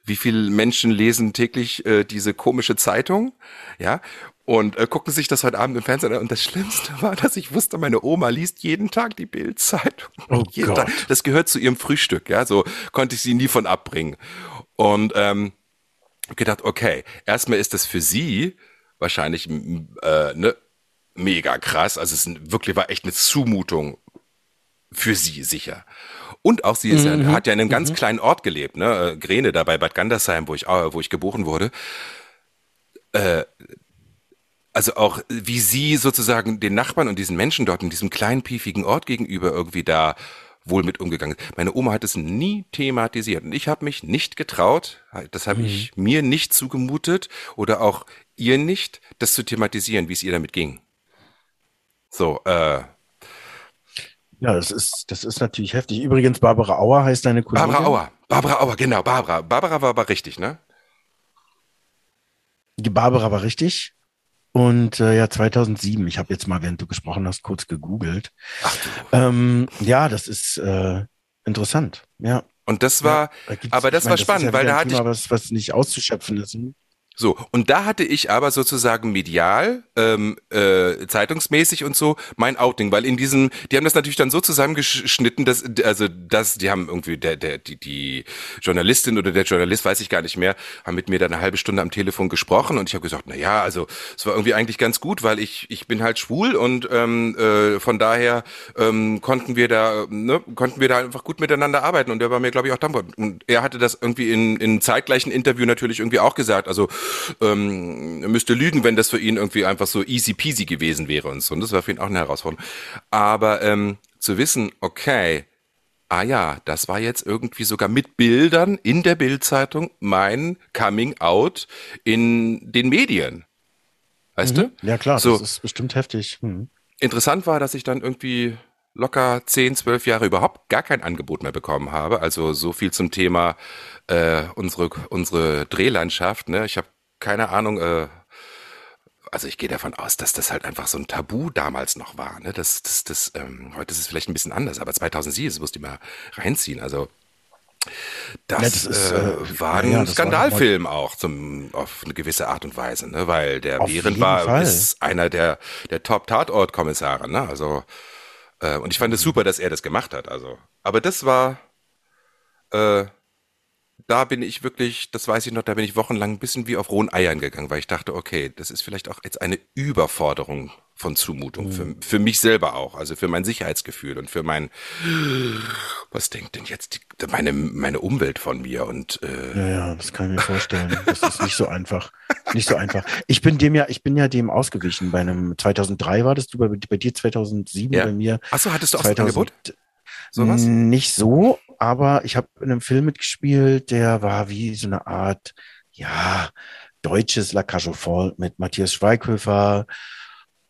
wie 0.05 0.15
viele 0.15 0.49
Menschen 0.49 0.91
lesen 0.91 1.33
täglich 1.33 1.85
äh, 1.85 2.03
diese 2.03 2.33
komische 2.33 2.75
Zeitung, 2.75 3.33
ja, 3.79 4.01
und 4.45 4.77
äh, 4.77 4.85
gucken 4.87 5.11
sich 5.11 5.27
das 5.27 5.43
heute 5.43 5.57
Abend 5.57 5.75
im 5.75 5.83
Fernsehen 5.83 6.13
an. 6.13 6.19
Und 6.19 6.31
das 6.31 6.43
Schlimmste 6.43 6.93
war, 7.01 7.15
dass 7.15 7.35
ich 7.35 7.53
wusste, 7.53 7.77
meine 7.77 8.03
Oma 8.03 8.29
liest 8.29 8.63
jeden 8.63 8.91
Tag 8.91 9.15
die 9.15 9.25
Bildzeitung. 9.25 10.09
Oh 10.29 10.43
jeden 10.51 10.67
Gott. 10.67 10.77
Tag. 10.77 10.91
Das 11.07 11.23
gehört 11.23 11.49
zu 11.49 11.59
ihrem 11.59 11.75
Frühstück, 11.75 12.29
ja, 12.29 12.45
so 12.45 12.63
konnte 12.91 13.15
ich 13.15 13.21
sie 13.21 13.33
nie 13.33 13.47
von 13.47 13.65
abbringen. 13.65 14.17
Und 14.75 15.13
ähm, 15.15 15.53
gedacht, 16.35 16.63
okay, 16.63 17.03
erstmal 17.25 17.59
ist 17.59 17.73
das 17.73 17.85
für 17.85 18.01
sie 18.01 18.55
wahrscheinlich 18.99 19.49
äh, 19.49 20.33
ne, 20.35 20.55
mega 21.15 21.57
krass. 21.57 21.97
Also 21.97 22.13
es 22.13 22.51
wirklich 22.51 22.75
war 22.75 22.89
echt 22.89 23.03
eine 23.03 23.13
Zumutung 23.13 23.97
für 24.91 25.15
sie 25.15 25.43
sicher. 25.43 25.85
Und 26.45 26.63
auch 26.63 26.75
sie 26.75 26.91
ist, 26.91 27.05
mhm. 27.05 27.31
hat 27.31 27.47
ja 27.47 27.53
in 27.53 27.59
einem 27.59 27.71
ganz 27.71 27.89
mhm. 27.89 27.95
kleinen 27.95 28.19
Ort 28.19 28.43
gelebt, 28.43 28.77
ne? 28.77 29.13
Äh, 29.13 29.17
Grene 29.17 29.51
da 29.51 29.63
bei 29.63 29.79
Bad 29.79 29.95
Gandersheim, 29.95 30.47
wo 30.47 30.53
ich, 30.53 30.67
äh, 30.67 30.93
wo 30.93 31.01
ich 31.01 31.09
geboren 31.09 31.47
wurde. 31.47 31.71
Äh, 33.13 33.45
also 34.71 34.93
auch 34.93 35.21
wie 35.27 35.59
sie 35.59 35.97
sozusagen 35.97 36.59
den 36.59 36.75
Nachbarn 36.75 37.07
und 37.07 37.17
diesen 37.17 37.35
Menschen 37.35 37.65
dort 37.65 37.81
in 37.81 37.89
diesem 37.89 38.11
kleinen 38.11 38.43
piefigen 38.43 38.83
Ort 38.85 39.07
gegenüber 39.07 39.51
irgendwie 39.51 39.83
da 39.83 40.15
wohl 40.65 40.83
mit 40.83 40.99
umgegangen 40.99 41.35
ist. 41.35 41.57
Meine 41.57 41.73
Oma 41.73 41.93
hat 41.93 42.03
es 42.03 42.15
nie 42.15 42.65
thematisiert 42.71 43.43
und 43.43 43.51
ich 43.51 43.67
habe 43.67 43.83
mich 43.83 44.03
nicht 44.03 44.35
getraut, 44.35 45.03
das 45.31 45.47
habe 45.47 45.61
mhm. 45.61 45.65
ich 45.65 45.97
mir 45.97 46.21
nicht 46.21 46.53
zugemutet 46.53 47.27
oder 47.55 47.81
auch 47.81 48.05
ihr 48.35 48.59
nicht, 48.59 49.01
das 49.17 49.33
zu 49.33 49.41
thematisieren, 49.41 50.09
wie 50.09 50.13
es 50.13 50.21
ihr 50.21 50.31
damit 50.31 50.53
ging. 50.53 50.79
So, 52.11 52.41
äh, 52.45 52.83
ja, 54.39 54.53
das 54.53 54.71
ist, 54.71 55.05
das 55.07 55.23
ist 55.23 55.39
natürlich 55.39 55.73
heftig. 55.73 56.01
Übrigens, 56.01 56.39
Barbara 56.39 56.77
Auer 56.79 57.03
heißt 57.03 57.25
deine 57.25 57.43
Kollegin. 57.43 57.71
Barbara 57.71 57.87
Auer. 57.87 58.11
Barbara 58.27 58.61
Auer, 58.61 58.75
genau, 58.75 59.03
Barbara. 59.03 59.41
Barbara 59.41 59.81
war 59.81 59.89
aber 59.89 60.09
richtig, 60.09 60.39
ne? 60.39 60.59
Die 62.77 62.89
Barbara 62.89 63.31
war 63.31 63.41
richtig. 63.41 63.93
Und 64.51 64.99
äh, 65.01 65.17
ja, 65.17 65.29
2007, 65.29 66.07
ich 66.07 66.17
habe 66.17 66.33
jetzt 66.33 66.47
mal, 66.47 66.61
während 66.61 66.81
du 66.81 66.87
gesprochen 66.87 67.27
hast, 67.27 67.43
kurz 67.43 67.67
gegoogelt. 67.67 68.31
Ach 68.63 68.77
du. 68.77 69.17
Ähm, 69.17 69.67
ja, 69.81 70.07
das 70.07 70.27
ist 70.27 70.57
äh, 70.57 71.03
interessant, 71.45 72.03
ja. 72.19 72.43
Und 72.65 72.81
das 72.81 73.03
war, 73.03 73.29
ja, 73.47 73.55
da 73.55 73.77
aber 73.77 73.91
das 73.91 74.05
meine, 74.05 74.11
war 74.11 74.17
spannend, 74.17 74.47
das 74.47 74.53
ja 74.53 74.53
weil 74.53 74.65
da 74.65 74.77
hatte 74.77 74.89
Thema, 74.89 75.01
ich. 75.01 75.05
Was, 75.05 75.29
was 75.29 75.51
nicht 75.51 75.73
auszuschöpfen 75.73 76.37
ist. 76.37 76.57
So, 77.15 77.37
und 77.51 77.69
da 77.69 77.85
hatte 77.85 78.03
ich 78.03 78.29
aber 78.29 78.51
sozusagen 78.51 79.11
medial, 79.11 79.83
ähm, 79.95 80.37
äh, 80.49 81.07
zeitungsmäßig 81.07 81.83
und 81.85 81.95
so 81.95 82.17
mein 82.35 82.57
Outing, 82.57 82.91
weil 82.91 83.05
in 83.05 83.15
diesem, 83.15 83.51
die 83.71 83.77
haben 83.77 83.85
das 83.85 83.95
natürlich 83.95 84.17
dann 84.17 84.29
so 84.29 84.41
zusammengeschnitten, 84.41 85.45
dass, 85.45 85.63
also 85.83 86.07
das, 86.09 86.57
die 86.57 86.69
haben 86.69 86.89
irgendwie, 86.89 87.17
der, 87.17 87.37
der, 87.37 87.57
die, 87.57 87.79
die 87.79 88.25
Journalistin 88.61 89.17
oder 89.17 89.31
der 89.31 89.43
Journalist, 89.43 89.85
weiß 89.85 90.01
ich 90.01 90.09
gar 90.09 90.21
nicht 90.21 90.35
mehr, 90.35 90.55
haben 90.85 90.95
mit 90.95 91.07
mir 91.07 91.17
dann 91.17 91.31
eine 91.31 91.41
halbe 91.41 91.57
Stunde 91.57 91.81
am 91.81 91.89
Telefon 91.89 92.27
gesprochen 92.27 92.77
und 92.77 92.89
ich 92.89 92.95
habe 92.95 93.03
gesagt, 93.03 93.23
na 93.27 93.35
ja, 93.35 93.61
also 93.61 93.87
es 94.17 94.25
war 94.25 94.33
irgendwie 94.33 94.53
eigentlich 94.53 94.77
ganz 94.77 94.99
gut, 94.99 95.23
weil 95.23 95.39
ich, 95.39 95.67
ich 95.69 95.87
bin 95.87 96.03
halt 96.03 96.19
schwul 96.19 96.55
und 96.55 96.89
ähm, 96.91 97.37
äh, 97.37 97.79
von 97.79 97.97
daher 97.97 98.43
ähm, 98.77 99.21
konnten 99.21 99.55
wir 99.55 99.69
da, 99.69 100.05
ne, 100.09 100.41
konnten 100.55 100.81
wir 100.81 100.89
da 100.89 100.97
einfach 100.97 101.23
gut 101.23 101.39
miteinander 101.39 101.83
arbeiten 101.83 102.11
und 102.11 102.19
der 102.19 102.29
war 102.29 102.41
mir, 102.41 102.51
glaube 102.51 102.67
ich, 102.67 102.73
auch 102.73 102.77
dankbar. 102.77 103.03
Und 103.15 103.43
er 103.47 103.61
hatte 103.61 103.77
das 103.77 103.97
irgendwie 103.99 104.31
in, 104.31 104.57
in 104.57 104.81
zeitgleichen 104.81 105.31
Interview 105.31 105.65
natürlich 105.65 105.99
irgendwie 105.99 106.19
auch 106.19 106.35
gesagt, 106.35 106.67
also 106.67 106.89
ähm, 107.41 108.19
müsste 108.19 108.53
lügen, 108.53 108.83
wenn 108.83 108.95
das 108.95 109.09
für 109.09 109.19
ihn 109.19 109.37
irgendwie 109.37 109.65
einfach 109.65 109.87
so 109.87 110.03
easy 110.03 110.33
peasy 110.33 110.65
gewesen 110.65 111.07
wäre 111.07 111.27
und 111.27 111.41
so. 111.41 111.53
Und 111.53 111.61
das 111.61 111.71
war 111.71 111.81
für 111.81 111.91
ihn 111.91 111.99
auch 111.99 112.07
eine 112.07 112.19
Herausforderung. 112.19 112.63
Aber 113.11 113.61
ähm, 113.61 113.97
zu 114.19 114.37
wissen, 114.37 114.71
okay, 114.81 115.45
ah 116.09 116.23
ja, 116.23 116.59
das 116.65 116.87
war 116.87 116.99
jetzt 116.99 117.25
irgendwie 117.25 117.63
sogar 117.63 117.89
mit 117.89 118.17
Bildern 118.17 118.77
in 118.83 119.03
der 119.03 119.15
Bildzeitung 119.15 119.91
mein 119.99 120.57
Coming 120.73 121.19
Out 121.19 121.67
in 122.03 122.71
den 122.71 122.89
Medien. 122.89 123.45
Weißt 124.35 124.55
mhm. 124.57 124.61
du? 124.61 124.71
Ja 124.87 124.97
klar, 124.97 125.19
so, 125.19 125.37
das 125.37 125.41
ist 125.41 125.61
bestimmt 125.61 125.95
heftig. 125.95 126.39
Mhm. 126.41 126.69
Interessant 126.99 127.47
war, 127.47 127.59
dass 127.59 127.73
ich 127.73 127.83
dann 127.83 128.01
irgendwie 128.01 128.57
locker 128.93 129.41
10, 129.45 129.75
12 129.75 130.07
Jahre 130.07 130.25
überhaupt 130.25 130.69
gar 130.69 130.81
kein 130.81 131.03
Angebot 131.03 131.43
mehr 131.43 131.51
bekommen 131.51 131.91
habe. 131.91 132.21
Also 132.21 132.53
so 132.53 132.71
viel 132.71 132.91
zum 132.91 133.11
Thema 133.11 133.57
äh, 134.07 134.43
unsere, 134.55 134.89
unsere 135.09 135.65
Drehlandschaft. 135.65 136.49
Ne? 136.49 136.65
Ich 136.65 136.77
habe 136.77 136.87
keine 137.25 137.49
Ahnung, 137.49 137.79
äh, 137.79 138.07
also 139.31 139.47
ich 139.47 139.57
gehe 139.57 139.67
davon 139.67 139.95
aus, 139.95 140.15
dass 140.15 140.31
das 140.31 140.51
halt 140.51 140.63
einfach 140.63 140.85
so 140.85 140.99
ein 140.99 141.07
Tabu 141.07 141.49
damals 141.49 141.95
noch 141.95 142.19
war. 142.19 142.39
Ne? 142.39 142.53
Das, 142.53 142.83
das, 142.83 143.03
das, 143.03 143.31
ähm, 143.33 143.73
heute 143.75 143.93
ist 143.93 143.99
es 143.99 144.05
vielleicht 144.05 144.29
ein 144.29 144.33
bisschen 144.33 144.51
anders, 144.51 144.77
aber 144.77 144.93
2007, 144.93 145.49
das 145.49 145.59
musste 145.59 145.79
ich 145.79 145.83
mal 145.83 145.97
reinziehen. 146.33 146.79
Also 146.79 147.07
das, 148.45 148.61
ja, 148.61 148.69
das 148.69 148.85
ist, 148.85 149.11
äh, 149.11 149.15
äh 149.15 149.59
war 149.59 149.77
ein 149.81 149.91
ja, 149.91 150.05
Skandalfilm 150.05 150.83
war 150.83 150.91
auch 150.91 151.15
zum, 151.15 151.73
auf 151.73 152.03
eine 152.05 152.13
gewisse 152.13 152.47
Art 152.47 152.63
und 152.63 152.77
Weise, 152.77 153.09
ne? 153.09 153.25
weil 153.25 153.59
der 153.59 153.79
Behren 153.79 154.19
war 154.19 154.61
ist 154.61 155.01
einer 155.01 155.31
der, 155.31 155.57
der 155.89 156.03
Top-Tatort-Kommissare. 156.03 157.27
Ne? 157.27 157.49
Also, 157.49 157.83
äh, 158.59 158.77
und 158.77 158.93
ich 158.93 158.99
fand 158.99 159.11
es 159.15 159.21
super, 159.21 159.43
dass 159.43 159.57
er 159.57 159.71
das 159.71 159.81
gemacht 159.81 160.13
hat. 160.13 160.29
Also, 160.29 160.59
aber 160.83 161.01
das 161.01 161.25
war, 161.25 161.57
äh, 162.71 163.05
da 164.07 164.23
bin 164.25 164.41
ich 164.41 164.63
wirklich, 164.63 165.09
das 165.11 165.27
weiß 165.27 165.47
ich 165.47 165.53
noch, 165.53 165.63
da 165.63 165.73
bin 165.73 165.83
ich 165.83 165.95
wochenlang 165.95 166.31
ein 166.33 166.39
bisschen 166.39 166.67
wie 166.67 166.77
auf 166.77 166.89
rohen 166.91 167.11
Eiern 167.11 167.39
gegangen, 167.39 167.69
weil 167.69 167.79
ich 167.79 167.87
dachte, 167.87 168.13
okay, 168.15 168.51
das 168.55 168.69
ist 168.71 168.81
vielleicht 168.81 169.09
auch 169.09 169.19
jetzt 169.23 169.41
eine 169.41 169.59
Überforderung 169.73 170.71
von 170.97 171.15
Zumutung, 171.15 171.71
für, 171.71 171.85
Mhm. 171.85 172.01
für 172.01 172.19
mich 172.19 172.39
selber 172.39 172.75
auch, 172.75 172.95
also 172.95 173.15
für 173.17 173.27
mein 173.27 173.43
Sicherheitsgefühl 173.43 174.17
und 174.17 174.29
für 174.29 174.43
mein, 174.43 174.69
was 176.11 176.29
denkt 176.29 176.55
denn 176.55 176.65
jetzt 176.65 176.95
die, 177.19 177.27
meine, 177.27 177.51
meine 177.51 177.99
Umwelt 177.99 178.39
von 178.39 178.61
mir 178.61 178.85
und 178.85 179.19
äh, 179.23 179.57
Ja, 179.57 179.67
ja, 179.69 179.95
das 179.95 180.13
kann 180.13 180.29
ich 180.29 180.35
mir 180.37 180.41
vorstellen. 180.41 180.97
Das 181.05 181.21
ist 181.21 181.41
nicht 181.41 181.55
so 181.55 181.67
einfach. 181.67 182.11
Nicht 182.53 182.69
so 182.69 182.75
einfach. 182.75 183.03
Ich 183.27 183.41
bin 183.41 183.57
dem 183.57 183.75
ja, 183.75 183.87
ich 183.89 184.03
bin 184.03 184.15
ja 184.15 184.27
dem 184.27 184.49
ausgewichen. 184.49 185.11
Bei 185.11 185.19
einem 185.19 185.57
2003 185.57 186.23
war 186.25 186.35
das 186.35 186.47
du 186.47 186.57
bei, 186.57 186.67
bei 186.67 186.97
dir 186.97 187.13
2007 187.13 187.93
Ja. 187.93 188.05
bei 188.05 188.13
mir. 188.13 188.39
Achso, 188.51 188.71
hattest 188.71 188.93
du 188.93 188.97
auch 188.99 189.03
ein 189.03 189.15
2000 189.15 189.19
Angebot? 189.37 189.75
Sowas? 190.35 190.63
Nicht 190.63 191.13
so, 191.13 191.59
aber 191.79 192.25
ich 192.25 192.35
habe 192.35 192.49
in 192.59 192.69
einem 192.69 192.81
Film 192.81 193.05
mitgespielt, 193.05 193.89
der 193.89 194.21
war 194.21 194.49
wie 194.49 194.75
so 194.75 194.87
eine 194.87 195.07
Art, 195.07 195.53
ja, 195.93 196.49
deutsches 197.01 197.53
La 197.53 197.63
Cage 197.63 197.91
Folles 197.93 198.33
mit 198.37 198.59
Matthias 198.59 198.91
Schweighöfer 198.91 199.85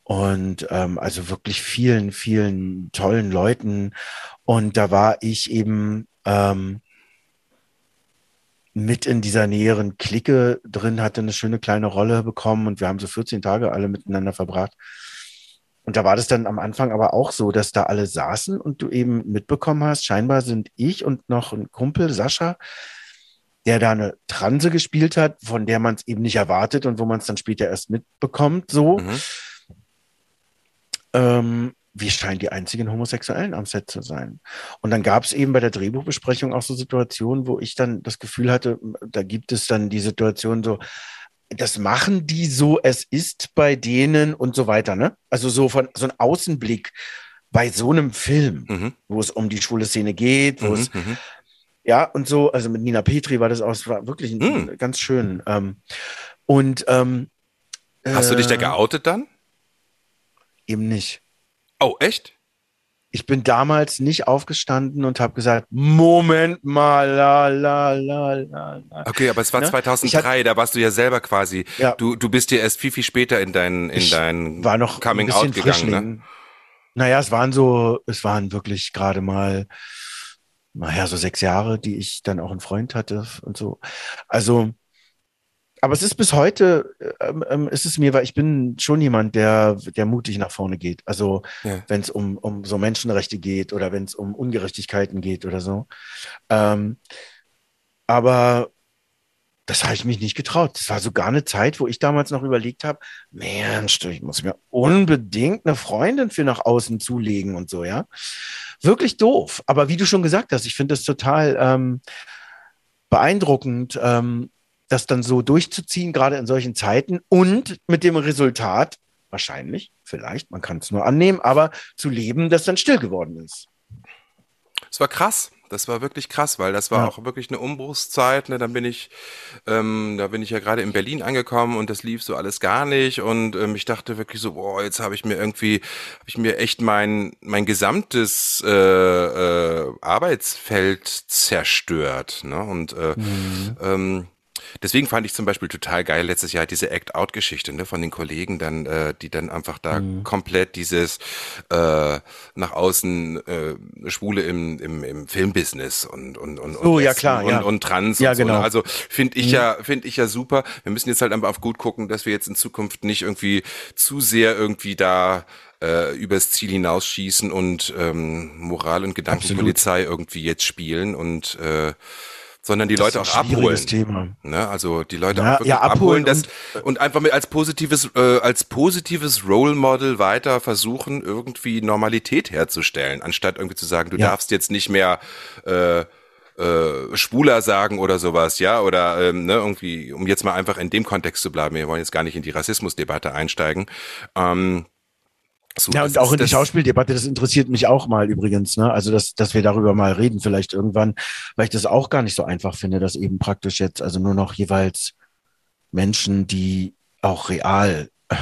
und 0.04 0.68
ähm, 0.70 1.00
also 1.00 1.30
wirklich 1.30 1.64
vielen, 1.64 2.12
vielen 2.12 2.92
tollen 2.92 3.32
Leuten. 3.32 3.96
Und 4.44 4.78
da 4.78 4.92
war 4.92 5.18
ich 5.22 5.50
eben 5.50 6.08
ähm, 6.26 6.82
mit 8.76 9.08
in 9.08 9.22
dieser 9.22 9.48
näheren 9.48 9.98
Clique 9.98 10.62
drin, 10.64 11.02
hatte 11.02 11.22
eine 11.22 11.34
schöne 11.34 11.58
kleine 11.58 11.88
Rolle 11.88 12.22
bekommen 12.22 12.68
und 12.68 12.82
wir 12.82 12.88
haben 12.88 13.00
so 13.00 13.08
14 13.08 13.42
Tage 13.42 13.72
alle 13.72 13.88
miteinander 13.88 14.32
verbracht. 14.32 14.74
Und 15.86 15.96
da 15.96 16.04
war 16.04 16.16
das 16.16 16.28
dann 16.28 16.48
am 16.48 16.60
Anfang 16.60 16.92
aber 16.92 17.14
auch 17.14 17.32
so, 17.32 17.52
dass 17.52 17.72
da 17.72 17.84
alle 17.84 18.08
saßen 18.08 18.60
und 18.60 18.82
du 18.82 18.90
eben 18.90 19.32
mitbekommen 19.32 19.84
hast, 19.84 20.04
scheinbar 20.04 20.42
sind 20.42 20.70
ich 20.76 21.06
und 21.06 21.28
noch 21.30 21.54
ein 21.54 21.72
Kumpel, 21.72 22.12
Sascha, 22.12 22.58
der 23.66 23.80
da 23.80 23.92
eine 23.92 24.18
Transe 24.28 24.72
gespielt 24.72 25.16
hat, 25.16 25.38
von 25.44 25.66
der 25.66 25.80
man 25.80 25.96
es 25.96 26.08
eben 26.08 26.22
nicht 26.22 26.36
erwartet 26.36 26.86
und 26.86 27.00
wo 27.00 27.06
man 27.06 27.20
es 27.20 27.26
dann 27.26 27.38
später 27.38 27.68
erst 27.68 27.90
mitbekommt, 27.90 28.72
so. 28.72 28.98
Mhm. 28.98 29.22
Ähm, 31.14 31.74
wir 31.98 32.12
scheinen 32.12 32.40
die 32.40 32.52
einzigen 32.52 32.92
Homosexuellen 32.92 33.54
am 33.54 33.66
Set 33.66 33.90
zu 33.90 34.02
sein. 34.02 34.42
Und 34.82 34.92
dann 34.92 35.02
gab 35.02 35.24
es 35.24 35.32
eben 35.32 35.54
bei 35.54 35.62
der 35.62 35.72
Drehbuchbesprechung 35.72 36.54
auch 36.54 36.62
so 36.62 36.76
Situationen, 36.76 37.48
wo 37.48 37.60
ich 37.60 37.76
dann 37.76 38.04
das 38.04 38.20
Gefühl 38.20 38.52
hatte, 38.52 38.78
da 39.08 39.24
gibt 39.24 39.54
es 39.54 39.66
dann 39.66 39.90
die 39.90 40.02
Situation 40.02 40.62
so, 40.62 40.78
das 41.62 41.78
machen 41.78 42.26
die 42.28 42.46
so, 42.46 42.80
es 42.82 43.04
ist 43.10 43.50
bei 43.56 43.76
denen 43.76 44.34
und 44.34 44.56
so 44.56 44.68
weiter, 44.68 44.96
ne? 44.96 45.16
Also 45.30 45.50
so 45.50 45.70
von 45.70 45.90
so 45.96 46.06
ein 46.06 46.14
Außenblick 46.20 46.92
bei 47.52 47.70
so 47.70 47.92
einem 47.92 48.12
Film, 48.12 48.66
Mhm. 48.68 48.94
wo 49.08 49.20
es 49.20 49.32
um 49.32 49.50
die 49.50 49.62
schwule 49.62 49.86
Szene 49.86 50.14
geht, 50.14 50.62
wo 50.62 50.68
Mhm. 50.68 50.74
es 50.74 50.94
Mhm. 50.94 51.18
ja, 51.84 52.04
und 52.04 52.28
so, 52.28 52.52
also 52.52 52.70
mit 52.70 52.82
Nina 52.82 53.02
Petri 53.02 53.40
war 53.40 53.50
das 53.50 53.62
auch, 53.62 53.72
es 53.72 53.88
war 53.88 54.06
wirklich 54.08 54.32
ein, 54.34 54.42
Hm. 54.42 54.78
ganz 54.78 55.00
schön. 55.00 55.42
Ähm, 55.46 55.78
und 56.46 56.84
ähm, 56.88 57.30
Hast 58.06 58.30
du 58.30 58.36
dich 58.36 58.48
da 58.48 58.56
äh, 58.56 58.58
geoutet 58.60 59.08
dann? 59.08 59.28
Eben 60.68 60.88
nicht. 60.88 61.22
Oh, 61.80 61.96
echt? 62.00 62.35
Ich 63.16 63.26
bin 63.26 63.46
damals 63.46 64.02
nicht 64.02 64.28
aufgestanden 64.28 65.06
und 65.06 65.22
habe 65.22 65.36
gesagt, 65.36 65.68
Moment 65.70 66.66
mal, 66.66 67.08
la, 67.08 67.48
la, 67.48 67.94
la, 67.94 68.34
la, 68.34 68.84
la. 68.90 69.04
Okay, 69.06 69.30
aber 69.30 69.40
es 69.40 69.54
war 69.54 69.62
Ne? 69.62 69.70
2003, 69.70 70.44
da 70.44 70.58
warst 70.58 70.76
du 70.76 70.80
ja 70.80 70.92
selber 70.92 71.22
quasi. 71.22 71.64
Ja. 71.78 71.96
Du, 71.96 72.18
du 72.18 72.28
bist 72.28 72.52
ja 72.52 72.58
erst 72.58 72.78
viel, 72.78 72.92
viel 72.92 73.06
später 73.06 73.40
in 73.40 73.54
dein, 73.54 73.90
in 73.90 74.00
Ich 74.00 74.10
dein 74.10 74.62
War 74.66 74.78
noch 74.78 75.00
Coming 75.00 75.32
Out 75.32 75.54
gegangen, 75.54 75.56
ne? 75.56 75.62
Frischling. 75.62 76.24
Naja, 76.96 77.20
es 77.20 77.32
waren 77.32 77.54
so, 77.54 78.00
es 78.06 78.26
waren 78.26 78.52
wirklich 78.52 78.92
gerade 78.92 79.22
mal, 79.22 79.68
naja, 80.74 81.08
so 81.08 81.16
sechs 81.16 81.40
Jahre, 81.40 81.80
die 81.80 81.96
ich 81.96 82.22
dann 82.22 82.42
auch 82.42 82.52
einen 82.52 82.60
Freund 82.60 82.96
hatte 82.96 83.26
und 83.44 83.56
so. 83.56 83.80
Also, 84.28 84.74
aber 85.86 85.94
es 85.94 86.02
ist 86.02 86.16
bis 86.16 86.34
heute, 86.34 86.96
ähm, 87.20 87.46
ähm, 87.48 87.68
ist 87.70 87.86
es 87.86 88.00
mir, 88.00 88.12
weil 88.12 88.24
ich 88.24 88.34
bin 88.34 88.76
schon 88.80 89.02
jemand, 89.02 89.36
der, 89.36 89.76
der 89.76 90.08
mutig 90.08 90.40
nach 90.40 90.50
vorne 90.50 90.80
geht. 90.80 91.04
Also, 91.06 91.44
Ja. 91.64 91.84
wenn 91.88 92.02
es 92.02 92.10
um, 92.10 92.40
um 92.40 92.66
so 92.66 92.80
Menschenrechte 92.80 93.38
geht 93.38 93.72
oder 93.72 93.92
wenn 93.92 94.06
es 94.06 94.16
um 94.16 94.34
Ungerechtigkeiten 94.34 95.22
geht 95.22 95.46
oder 95.46 95.62
so. 95.62 95.88
Ähm, 96.50 96.98
aber 98.08 98.72
das 99.68 99.84
habe 99.84 99.94
ich 99.94 100.06
mich 100.06 100.20
nicht 100.20 100.34
getraut. 100.34 100.72
Das 100.74 100.90
war 100.90 101.00
sogar 101.00 101.28
eine 101.28 101.46
Zeit, 101.46 101.80
wo 101.80 101.86
ich 101.86 102.00
damals 102.00 102.32
noch 102.32 102.42
überlegt 102.42 102.84
habe, 102.84 102.98
Mensch, 103.30 104.04
ich 104.06 104.24
muss 104.24 104.42
mir 104.42 104.56
unbedingt 104.72 105.68
eine 105.68 105.76
Freundin 105.76 106.32
für 106.32 106.44
nach 106.44 106.66
außen 106.66 107.00
zulegen 107.00 107.56
und 107.56 107.70
so, 107.70 107.84
ja. 107.84 108.06
Wirklich 108.82 109.18
doof. 109.18 109.62
Aber 109.68 109.88
wie 109.88 109.98
du 109.98 110.08
schon 110.08 110.24
gesagt 110.24 110.52
hast, 110.52 110.66
ich 110.66 110.74
finde 110.74 110.94
das 110.94 111.04
total 111.04 111.56
ähm, 111.60 112.02
beeindruckend, 113.12 114.00
ähm, 114.02 114.50
das 114.88 115.06
dann 115.06 115.24
so 115.24 115.42
durchzuziehen, 115.42 116.14
gerade 116.14 116.38
in 116.38 116.46
solchen 116.46 116.76
Zeiten 116.76 117.20
und 117.30 117.78
mit 117.88 118.04
dem 118.04 118.16
Resultat, 118.16 118.98
wahrscheinlich, 119.30 119.92
vielleicht, 120.04 120.52
man 120.52 120.62
kann 120.62 120.78
es 120.78 120.92
nur 120.92 121.06
annehmen, 121.06 121.40
aber 121.42 121.72
zu 121.96 122.10
leben, 122.10 122.50
das 122.50 122.64
dann 122.64 122.78
still 122.78 123.00
geworden 123.00 123.38
ist. 123.44 123.68
Es 124.92 125.00
war 125.00 125.08
krass. 125.08 125.52
Das 125.70 125.88
war 125.88 126.00
wirklich 126.00 126.30
krass, 126.30 126.60
weil 126.60 126.74
das 126.74 126.92
war 126.92 127.00
Ja. 127.00 127.08
auch 127.08 127.26
wirklich 127.26 127.50
eine 127.50 127.58
Umbruchszeit. 127.58 128.50
Ne? 128.50 128.60
Dann 128.60 128.72
bin 128.72 128.86
ich, 128.86 129.10
ähm, 129.66 130.16
da 130.20 130.28
bin 130.28 130.44
ich 130.44 130.52
ja 130.52 130.60
gerade 130.60 130.84
in 130.84 130.94
Berlin 130.94 131.24
angekommen 131.24 131.76
und 131.78 131.90
das 131.90 132.04
lief 132.04 132.22
so 132.22 132.36
alles 132.36 132.60
gar 132.60 132.86
nicht. 132.86 133.20
Und 133.22 133.56
ähm, 133.56 133.76
ich 133.76 133.84
dachte 133.84 134.20
wirklich 134.20 134.40
so, 134.44 134.54
boah, 134.54 134.84
jetzt 134.84 135.00
habe 135.00 135.16
ich 135.16 135.26
mir 135.26 135.34
irgendwie, 135.36 135.82
habe 136.20 136.28
ich 136.28 136.38
mir 136.38 136.60
echt 136.60 136.82
mein 136.82 137.36
mein 137.42 137.66
gesamtes 137.66 138.64
äh, 138.66 138.70
äh, 138.70 139.92
Arbeitsfeld 140.02 141.08
zerstört. 141.08 142.42
Ne? 142.44 142.60
Und 142.62 142.94
äh, 142.94 143.16
ähm, 143.82 144.28
Deswegen 144.82 145.08
fand 145.08 145.26
ich 145.26 145.34
zum 145.34 145.46
Beispiel 145.46 145.68
total 145.68 146.04
geil 146.04 146.26
letztes 146.26 146.54
Jahr 146.54 146.66
diese 146.66 146.90
Act-Out-Geschichte 146.90 147.74
ne, 147.74 147.86
von 147.86 148.02
den 148.02 148.12
Kollegen, 148.12 148.60
dann, 148.60 148.86
äh, 148.86 149.14
die 149.22 149.30
dann 149.30 149.50
einfach 149.50 149.80
da 149.80 150.02
komplett 150.24 150.76
dieses 150.76 151.20
äh, 151.72 152.20
nach 152.56 152.72
außen 152.72 153.46
äh, 153.48 153.76
Schwule 154.10 154.42
im, 154.44 154.80
im, 154.80 155.04
im 155.04 155.28
Filmbusiness 155.28 156.06
und 156.06 156.38
und 156.38 156.60
und, 156.60 156.76
Oh, 156.78 156.98
und 156.98 157.04
ja, 157.04 157.14
klar, 157.14 157.44
und, 157.44 157.50
ja. 157.50 157.62
und 157.62 157.82
Trans 157.84 158.20
Ja, 158.20 158.32
und 158.32 158.36
so. 158.38 158.44
genau. 158.44 158.58
Ne? 158.60 158.64
Also 158.64 158.84
finde 158.86 159.38
ich 159.38 159.52
ja 159.52 159.78
finde 159.82 160.08
ich 160.08 160.18
ja 160.18 160.28
super. 160.28 160.64
Wir 160.84 160.92
müssen 160.92 161.10
jetzt 161.10 161.22
halt 161.22 161.34
einfach 161.34 161.50
auf 161.50 161.62
gut 161.62 161.78
gucken, 161.78 162.08
dass 162.08 162.26
wir 162.26 162.34
jetzt 162.34 162.48
in 162.48 162.56
Zukunft 162.56 163.04
nicht 163.04 163.22
irgendwie 163.22 163.64
zu 163.96 164.20
sehr 164.22 164.56
irgendwie 164.56 164.96
da 164.96 165.46
äh, 165.84 166.16
übers 166.16 166.52
Ziel 166.52 166.70
hinausschießen 166.72 167.52
und 167.52 167.94
ähm, 167.98 168.58
Moral 168.58 169.04
und 169.04 169.14
Gedankenpolizei 169.16 170.04
irgendwie 170.04 170.44
jetzt 170.44 170.64
spielen 170.64 171.16
und 171.16 171.58
äh, 171.60 171.94
sondern 172.66 172.88
die 172.90 172.96
Das 172.96 173.06
Leute 173.06 173.22
auch 173.22 173.36
abholen. 173.36 173.86
Thema. 173.86 174.28
Ne? 174.42 174.68
Also 174.68 175.04
die 175.04 175.18
Leute 175.18 175.42
Ja, 175.42 175.60
auch 175.60 175.66
ja, 175.66 175.82
abholen, 175.82 176.26
abholen 176.26 176.44
das, 176.74 176.82
und, 176.82 177.00
einfach 177.00 177.22
mit 177.22 177.32
als 177.32 177.46
positives, 177.46 178.10
äh, 178.16 178.40
als 178.40 178.64
positives 178.64 179.48
Role 179.48 179.76
Model 179.76 180.18
weiter 180.18 180.60
versuchen, 180.60 181.22
irgendwie 181.22 181.82
Normalität 181.82 182.50
herzustellen, 182.50 183.22
anstatt 183.22 183.58
irgendwie 183.58 183.76
zu 183.76 183.86
sagen, 183.86 184.10
du 184.10 184.18
Ja. 184.18 184.30
darfst 184.30 184.50
jetzt 184.50 184.72
nicht 184.72 184.90
mehr 184.90 185.20
äh, 185.68 186.06
äh, 186.58 187.16
Schwuler 187.16 187.62
sagen 187.62 188.00
oder 188.00 188.18
sowas, 188.18 188.58
ja, 188.58 188.82
oder 188.82 189.22
ähm, 189.30 189.46
ne, 189.46 189.54
irgendwie, 189.54 190.12
um 190.12 190.26
jetzt 190.26 190.44
mal 190.44 190.54
einfach 190.54 190.80
in 190.80 190.90
dem 190.90 191.04
Kontext 191.04 191.44
zu 191.44 191.52
bleiben, 191.52 191.76
wir 191.76 191.88
wollen 191.88 192.00
jetzt 192.00 192.12
gar 192.14 192.24
nicht 192.24 192.36
in 192.36 192.42
die 192.42 192.50
Rassismusdebatte 192.50 193.32
einsteigen. 193.34 193.86
Ähm, 194.36 194.88
so, 195.78 195.92
Ja, 195.92 196.04
und 196.06 196.18
auch 196.18 196.32
in 196.32 196.38
der 196.38 196.48
Schauspieldebatte, 196.48 197.14
das 197.14 197.26
interessiert 197.26 197.70
mich 197.70 197.88
auch 197.88 198.08
mal 198.08 198.30
übrigens, 198.30 198.78
ne? 198.78 198.92
Also, 198.92 199.12
dass, 199.12 199.36
dass 199.36 199.54
wir 199.54 199.62
darüber 199.62 199.94
mal 199.94 200.14
reden, 200.14 200.40
vielleicht 200.40 200.74
irgendwann, 200.74 201.16
weil 201.56 201.66
ich 201.66 201.72
das 201.72 201.86
auch 201.86 202.10
gar 202.10 202.22
nicht 202.22 202.36
so 202.36 202.44
einfach 202.44 202.76
finde, 202.76 203.00
dass 203.00 203.16
eben 203.16 203.40
praktisch 203.40 203.80
jetzt 203.80 204.02
also 204.02 204.20
nur 204.20 204.34
noch 204.34 204.54
jeweils 204.54 205.14
Menschen, 205.92 206.48
die 206.48 206.96
auch 207.22 207.50
real 207.50 208.10
äh, 208.30 208.36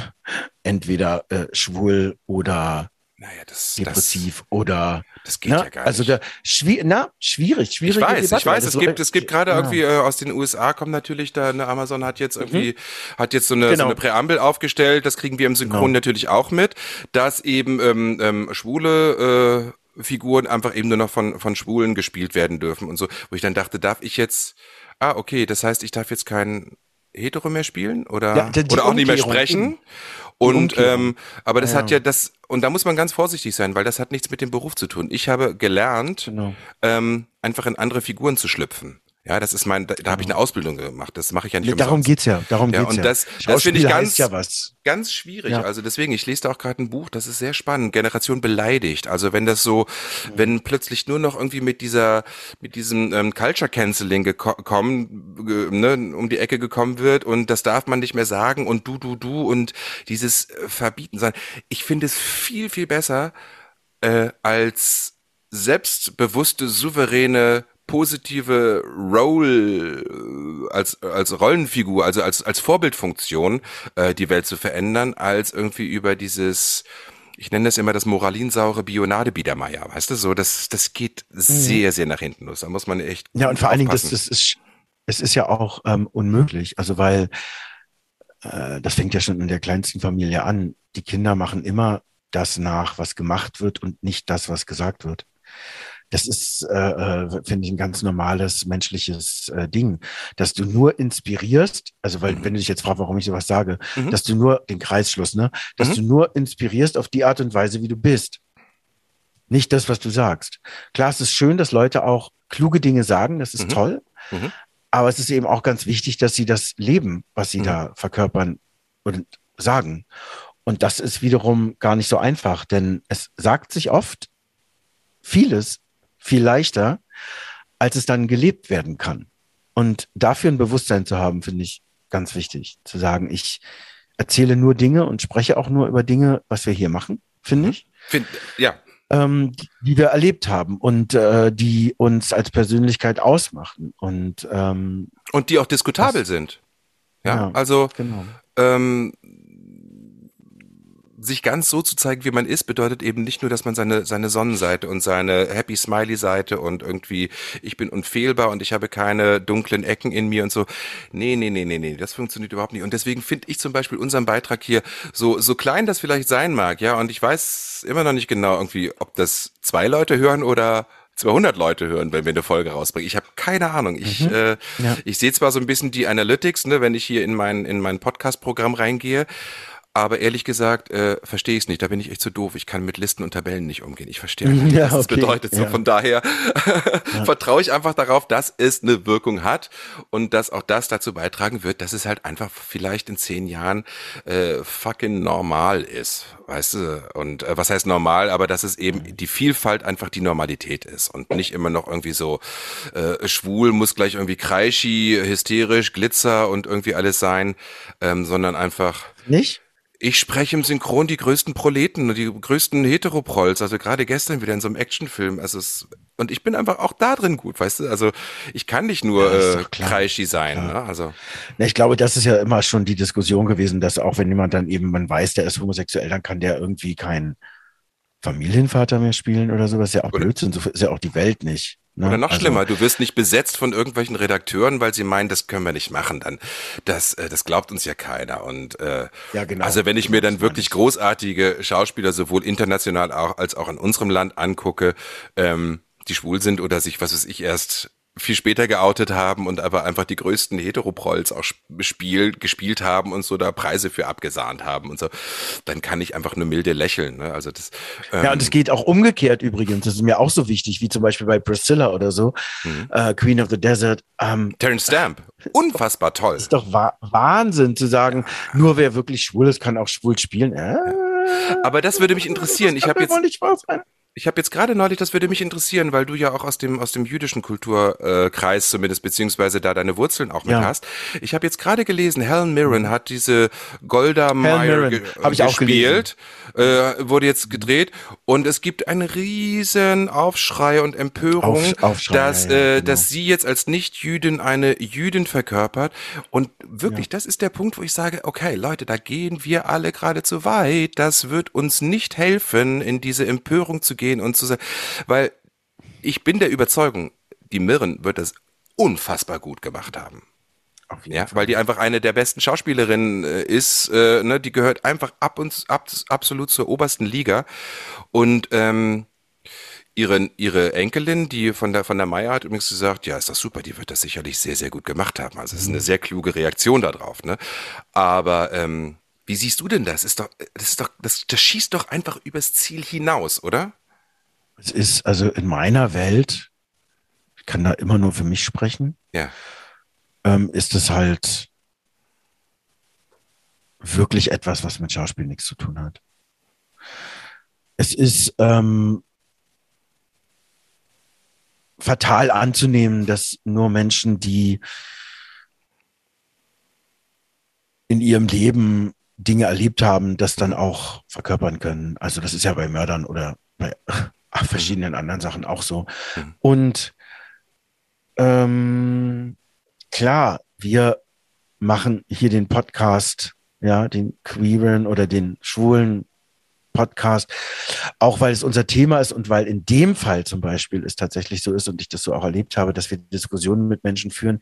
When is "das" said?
3.46-3.56, 3.56-3.74, 5.24-5.40, 8.56-8.64, 15.06-15.16, 25.46-25.62, 31.60-31.72, 32.00-32.32, 33.84-33.98, 39.40-39.54, 41.16-41.32, 43.04-43.26, 43.46-43.62, 47.08-47.26, 49.46-49.62, 57.48-57.62, 77.64-77.78, 77.92-78.06, 80.34-80.68, 80.68-80.92, 83.90-84.08, 84.08-84.28, 88.80-88.94, 92.30-92.58, 94.30-94.48, 96.14-96.28, 109.72-109.88, 113.40-113.52, 116.46-116.74, 120.84-121.00, 146.22-146.28, 161.96-162.12, 165.86-165.98, 169.14-169.52, 184.92-185.04, 190.62-190.88, 221.96-222.16, 235.28-235.46, 236.84-237.14, 237.28-237.44, 257.50-257.70, 259.84-259.94, 271.80-271.98, 272.76-272.84, 274.96-275.12, 297.08-297.26, 301.00-301.30, 308.18-308.34, 323.28-323.38, 323.90-324.02, 329.84-330.04, 330.54-330.68, 331.00-331.24, 331.26-331.40, 360.16-360.34, 362.20-362.32, 381.88-382.02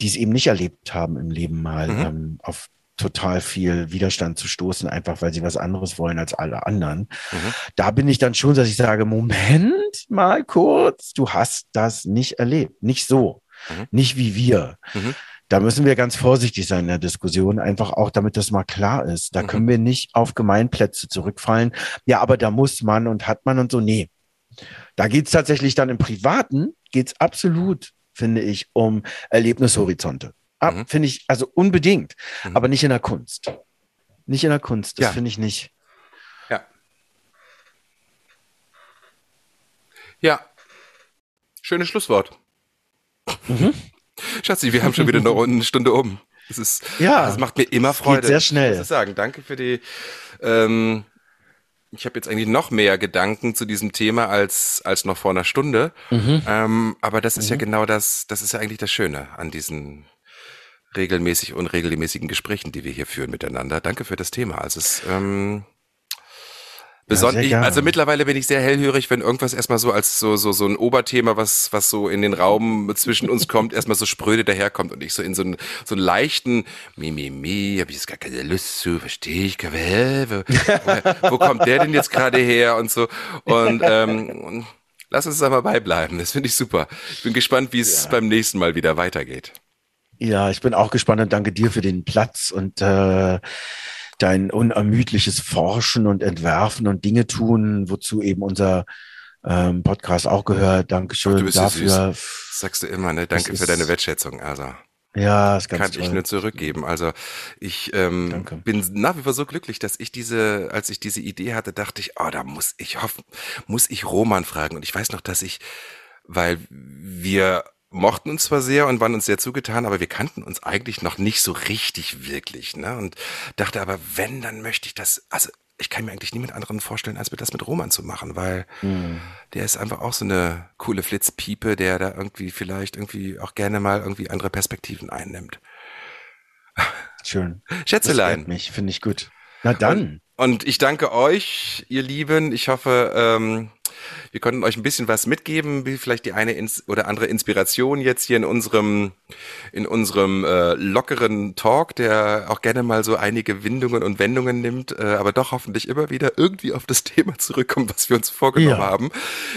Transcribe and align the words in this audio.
die 0.00 0.06
es 0.06 0.14
eben 0.16 0.30
nicht 0.32 0.46
erlebt 0.46 0.94
haben 0.94 1.16
im 1.16 1.30
Leben 1.30 1.60
mal 1.60 1.88
Mhm. 1.88 2.00
ähm, 2.06 2.38
auf 2.42 2.68
total 2.98 3.40
viel 3.40 3.90
Widerstand 3.92 4.38
zu 4.38 4.46
stoßen, 4.48 4.88
einfach 4.88 5.22
weil 5.22 5.32
sie 5.32 5.42
was 5.42 5.56
anderes 5.56 5.98
wollen 5.98 6.18
als 6.18 6.34
alle 6.34 6.66
anderen. 6.66 7.08
Mhm. 7.32 7.54
Da 7.76 7.90
bin 7.90 8.08
ich 8.08 8.18
dann 8.18 8.34
schon, 8.34 8.54
dass 8.54 8.68
ich 8.68 8.76
sage, 8.76 9.04
Moment 9.06 10.04
mal 10.08 10.44
kurz, 10.44 11.12
du 11.14 11.30
hast 11.30 11.68
das 11.72 12.04
nicht 12.04 12.32
erlebt, 12.38 12.82
nicht 12.82 13.06
so, 13.06 13.42
Mhm. 13.70 13.86
nicht 13.90 14.16
wie 14.16 14.34
wir. 14.34 14.76
Mhm. 14.94 15.14
Da 15.48 15.60
müssen 15.60 15.86
wir 15.86 15.96
ganz 15.96 16.14
vorsichtig 16.14 16.66
sein 16.66 16.80
in 16.80 16.88
der 16.88 16.98
Diskussion, 16.98 17.58
einfach 17.58 17.92
auch, 17.92 18.10
damit 18.10 18.36
das 18.36 18.50
mal 18.50 18.64
klar 18.64 19.06
ist. 19.06 19.34
Da 19.34 19.42
Mhm. 19.42 19.46
können 19.46 19.68
wir 19.68 19.78
nicht 19.78 20.10
auf 20.14 20.34
Gemeinplätze 20.34 21.08
zurückfallen. 21.08 21.72
Ja, 22.04 22.20
aber 22.20 22.36
da 22.36 22.50
muss 22.50 22.82
man 22.82 23.06
und 23.06 23.26
hat 23.26 23.46
man 23.46 23.58
und 23.58 23.72
so. 23.72 23.80
Nee. 23.80 24.10
Da 24.96 25.08
geht's 25.08 25.30
tatsächlich 25.30 25.74
dann 25.74 25.88
im 25.88 25.98
Privaten, 25.98 26.74
geht's 26.92 27.14
absolut, 27.18 27.92
finde 28.12 28.42
ich, 28.42 28.66
um 28.74 29.02
Erlebnishorizonte. 29.30 30.32
Ab, 30.60 30.74
Mhm. 30.74 30.86
Finde 30.86 31.08
ich, 31.08 31.24
also 31.28 31.48
unbedingt, 31.54 32.14
Mhm. 32.44 32.56
aber 32.56 32.68
nicht 32.68 32.82
in 32.82 32.90
der 32.90 32.98
Kunst. 33.00 33.52
Nicht 34.26 34.44
in 34.44 34.50
der 34.50 34.58
Kunst, 34.60 34.98
das 34.98 35.04
Ja. 35.06 35.12
finde 35.12 35.28
ich 35.28 35.38
nicht. 35.38 35.70
Ja. 36.50 36.66
Ja. 40.20 40.40
Schönes 41.62 41.88
Schlusswort. 41.88 42.36
Mhm. 43.46 43.72
Schatzi, 44.42 44.72
wir 44.72 44.82
haben 44.82 44.94
schon 44.94 45.06
wieder 45.06 45.18
eine, 45.20 45.30
eine 45.30 45.62
Stunde 45.64 45.92
um. 45.92 46.20
Das 46.48 46.58
ist, 46.58 46.82
Ja, 46.98 47.26
das 47.26 47.38
macht 47.38 47.56
mir 47.58 47.64
immer 47.64 47.92
Freude. 47.92 48.26
sehr 48.26 48.40
schnell. 48.40 48.72
Muss 48.72 48.82
ich 48.82 48.86
sagen. 48.88 49.14
Danke 49.14 49.42
für 49.42 49.54
die, 49.54 49.80
ähm, 50.40 51.04
ich 51.90 52.04
habe 52.06 52.16
jetzt 52.18 52.26
eigentlich 52.28 52.48
noch 52.48 52.70
mehr 52.70 52.96
Gedanken 52.98 53.54
zu 53.54 53.64
diesem 53.64 53.92
Thema 53.92 54.28
als, 54.28 54.82
als 54.84 55.04
noch 55.04 55.16
vor 55.18 55.30
einer 55.30 55.44
Stunde. 55.44 55.92
Mhm. 56.10 56.42
Ähm, 56.46 56.96
aber 57.00 57.20
das 57.20 57.36
ist 57.36 57.48
ja 57.50 57.56
genau 57.56 57.86
das, 57.86 58.26
das 58.26 58.40
ist 58.42 58.52
ja 58.52 58.60
eigentlich 58.60 58.78
das 58.78 58.90
Schöne 58.90 59.28
an 59.38 59.50
diesen 59.50 60.06
regelmäßig 60.96 61.54
unregelmäßigen 61.54 62.28
Gesprächen, 62.28 62.72
die 62.72 62.84
wir 62.84 62.92
hier 62.92 63.06
führen 63.06 63.30
miteinander. 63.30 63.80
Danke 63.80 64.04
für 64.04 64.16
das 64.16 64.30
Thema. 64.30 64.58
Also 64.58 64.80
es 64.80 65.02
ähm, 65.08 65.64
besonders, 67.06 67.46
gerne. 67.46 67.64
also 67.64 67.82
mittlerweile 67.82 68.24
bin 68.24 68.36
ich 68.36 68.46
sehr 68.46 68.60
hellhörig, 68.60 69.10
wenn 69.10 69.20
irgendwas 69.20 69.54
erstmal 69.54 69.78
so 69.78 69.92
als 69.92 70.18
so 70.18 70.36
so 70.36 70.52
so 70.52 70.66
ein 70.66 70.76
Oberthema, 70.76 71.36
was 71.36 71.72
was 71.72 71.90
so 71.90 72.08
in 72.08 72.22
den 72.22 72.34
Raum 72.34 72.92
zwischen 72.96 73.28
uns 73.28 73.48
kommt, 73.48 73.72
erstmal 73.72 73.96
so 73.96 74.06
spröde 74.06 74.44
daherkommt 74.44 74.92
und 74.92 75.02
ich 75.02 75.12
so 75.12 75.22
in 75.22 75.34
so 75.34 75.42
einen 75.42 75.56
so 75.84 75.94
einen 75.94 76.02
leichten 76.02 76.64
mi 76.96 77.10
mi 77.10 77.30
mi, 77.30 77.78
habe 77.80 77.90
ich 77.90 77.96
jetzt 77.96 78.06
gar 78.06 78.18
keine 78.18 78.42
Lust 78.42 78.80
zu, 78.80 78.98
verstehe 78.98 79.44
ich, 79.44 79.58
wo, 79.62 79.70
wo, 79.70 81.30
wo 81.30 81.38
kommt 81.38 81.66
der 81.66 81.80
denn 81.80 81.94
jetzt 81.94 82.10
gerade 82.10 82.38
her 82.38 82.76
und 82.76 82.90
so 82.90 83.08
und 83.44 83.82
ähm, 83.84 84.66
lass 85.10 85.26
uns 85.26 85.38
da 85.38 85.50
mal 85.50 85.62
beibleiben. 85.62 86.18
Das 86.18 86.32
finde 86.32 86.48
ich 86.48 86.54
super. 86.54 86.88
Ich 87.12 87.22
bin 87.22 87.32
gespannt, 87.32 87.72
wie 87.72 87.80
es 87.80 88.08
beim 88.08 88.28
nächsten 88.28 88.58
Mal 88.58 88.74
wieder 88.74 88.96
weitergeht. 88.96 89.52
Ja, 90.18 90.50
ich 90.50 90.60
bin 90.60 90.74
auch 90.74 90.90
gespannt 90.90 91.20
und 91.20 91.32
danke 91.32 91.52
dir 91.52 91.70
für 91.70 91.80
den 91.80 92.04
Platz 92.04 92.50
und 92.50 92.80
äh, 92.82 93.40
dein 94.18 94.50
unermüdliches 94.50 95.40
Forschen 95.40 96.06
und 96.06 96.22
Entwerfen 96.22 96.88
und 96.88 97.04
Dinge 97.04 97.26
tun, 97.26 97.88
wozu 97.88 98.20
eben 98.22 98.42
unser 98.42 98.84
ähm, 99.44 99.82
Podcast 99.84 100.26
auch 100.26 100.44
gehört. 100.44 100.90
Dankeschön 100.90 101.36
Du 101.36 101.44
bist 101.44 101.56
dafür. 101.56 102.08
Das 102.08 102.58
sagst 102.58 102.82
du 102.82 102.88
immer, 102.88 103.12
ne? 103.12 103.26
Danke 103.26 103.56
für 103.56 103.66
deine 103.66 103.86
Wertschätzung. 103.86 104.40
Also 104.40 104.74
Ja, 105.14 105.56
ist 105.56 105.68
ganz 105.68 105.82
kann 105.82 105.92
toll. 105.92 106.02
ich 106.02 106.10
nur 106.10 106.24
zurückgeben. 106.24 106.84
Also 106.84 107.12
ich 107.60 107.92
ähm, 107.94 108.30
Danke. 108.30 108.56
bin 108.56 108.84
nach 108.94 109.16
wie 109.16 109.22
vor 109.22 109.32
so 109.32 109.46
glücklich, 109.46 109.78
dass 109.78 109.94
ich 109.98 110.10
diese, 110.10 110.70
als 110.72 110.90
ich 110.90 110.98
diese 110.98 111.20
Idee 111.20 111.54
hatte, 111.54 111.72
dachte 111.72 112.00
ich, 112.00 112.12
oh, 112.18 112.28
da 112.30 112.42
muss 112.42 112.74
ich 112.78 113.00
hoffen, 113.00 113.22
muss 113.68 113.88
ich 113.88 114.04
Roman 114.04 114.44
fragen. 114.44 114.74
Und 114.74 114.82
ich 114.82 114.92
weiß 114.94 115.12
noch, 115.12 115.20
dass 115.20 115.42
ich, 115.42 115.60
weil 116.24 116.58
wir 116.70 117.62
mochten 117.90 118.30
uns 118.30 118.44
zwar 118.44 118.60
sehr 118.60 118.86
und 118.86 119.00
waren 119.00 119.14
uns 119.14 119.26
sehr 119.26 119.38
zugetan, 119.38 119.86
aber 119.86 120.00
wir 120.00 120.06
kannten 120.06 120.42
uns 120.42 120.62
eigentlich 120.62 121.02
noch 121.02 121.18
nicht 121.18 121.40
so 121.40 121.52
richtig 121.52 122.28
wirklich, 122.28 122.76
ne? 122.76 122.96
Und 122.96 123.16
dachte 123.56 123.80
aber, 123.80 123.98
wenn, 124.14 124.42
dann 124.42 124.62
möchte 124.62 124.86
ich 124.86 124.94
das, 124.94 125.26
also 125.30 125.50
ich 125.78 125.88
kann 125.90 126.04
mir 126.04 126.12
eigentlich 126.12 126.34
niemand 126.34 126.52
anderen 126.52 126.80
vorstellen, 126.80 127.16
als 127.16 127.30
mir 127.30 127.36
das 127.36 127.52
mit 127.52 127.66
Roman 127.66 127.90
zu 127.90 128.02
machen, 128.02 128.36
weil 128.36 128.66
Hm. 128.80 129.20
der 129.54 129.64
ist 129.64 129.76
einfach 129.76 130.00
auch 130.00 130.12
so 130.12 130.24
eine 130.24 130.68
coole 130.76 131.02
Flitzpiepe, 131.02 131.76
der 131.76 131.98
da 131.98 132.12
irgendwie 132.14 132.50
vielleicht 132.50 132.96
irgendwie 132.96 133.38
auch 133.38 133.54
gerne 133.54 133.80
mal 133.80 134.00
irgendwie 134.00 134.28
andere 134.28 134.50
Perspektiven 134.50 135.08
einnimmt. 135.08 135.60
Schön. 137.24 137.62
Das 137.68 137.78
Schätzelein. 137.86 138.40
ehrt 138.40 138.48
mich, 138.48 138.70
finde 138.70 138.90
ich 138.90 139.00
gut. 139.00 139.30
Na 139.62 139.74
dann. 139.74 140.20
Und 140.36 140.64
ich 140.66 140.78
danke 140.78 141.12
euch, 141.12 141.84
ihr 141.88 142.02
Lieben. 142.02 142.52
Ich 142.52 142.68
hoffe, 142.68 143.12
ähm, 143.14 143.70
wir 144.32 144.40
konnten 144.40 144.64
euch 144.64 144.76
ein 144.76 144.82
bisschen 144.82 145.08
was 145.08 145.26
mitgeben, 145.26 145.86
wie 145.86 145.96
vielleicht 145.98 146.24
die 146.24 146.32
eine 146.32 146.52
ins 146.52 146.84
oder 146.88 147.06
andere 147.08 147.26
Inspiration 147.26 148.00
jetzt 148.00 148.24
hier 148.24 148.36
in 148.36 148.44
unserem 148.44 149.12
in 149.72 149.86
unserem 149.86 150.44
äh, 150.44 150.74
lockeren 150.74 151.54
Talk, 151.56 151.94
der 151.96 152.46
auch 152.48 152.62
gerne 152.62 152.82
mal 152.82 153.04
so 153.04 153.16
einige 153.16 153.62
Windungen 153.64 154.02
und 154.02 154.18
Wendungen 154.18 154.60
nimmt, 154.60 154.98
äh, 154.98 155.02
aber 155.18 155.32
doch 155.32 155.52
hoffentlich 155.52 155.88
immer 155.88 156.10
wieder 156.10 156.32
irgendwie 156.38 156.72
auf 156.72 156.86
das 156.86 157.04
Thema 157.04 157.36
zurückkommt, 157.38 157.90
was 157.94 158.08
wir 158.08 158.16
uns 158.16 158.30
vorgenommen 158.30 158.70
Ja. 158.78 158.78
haben. 158.78 159.10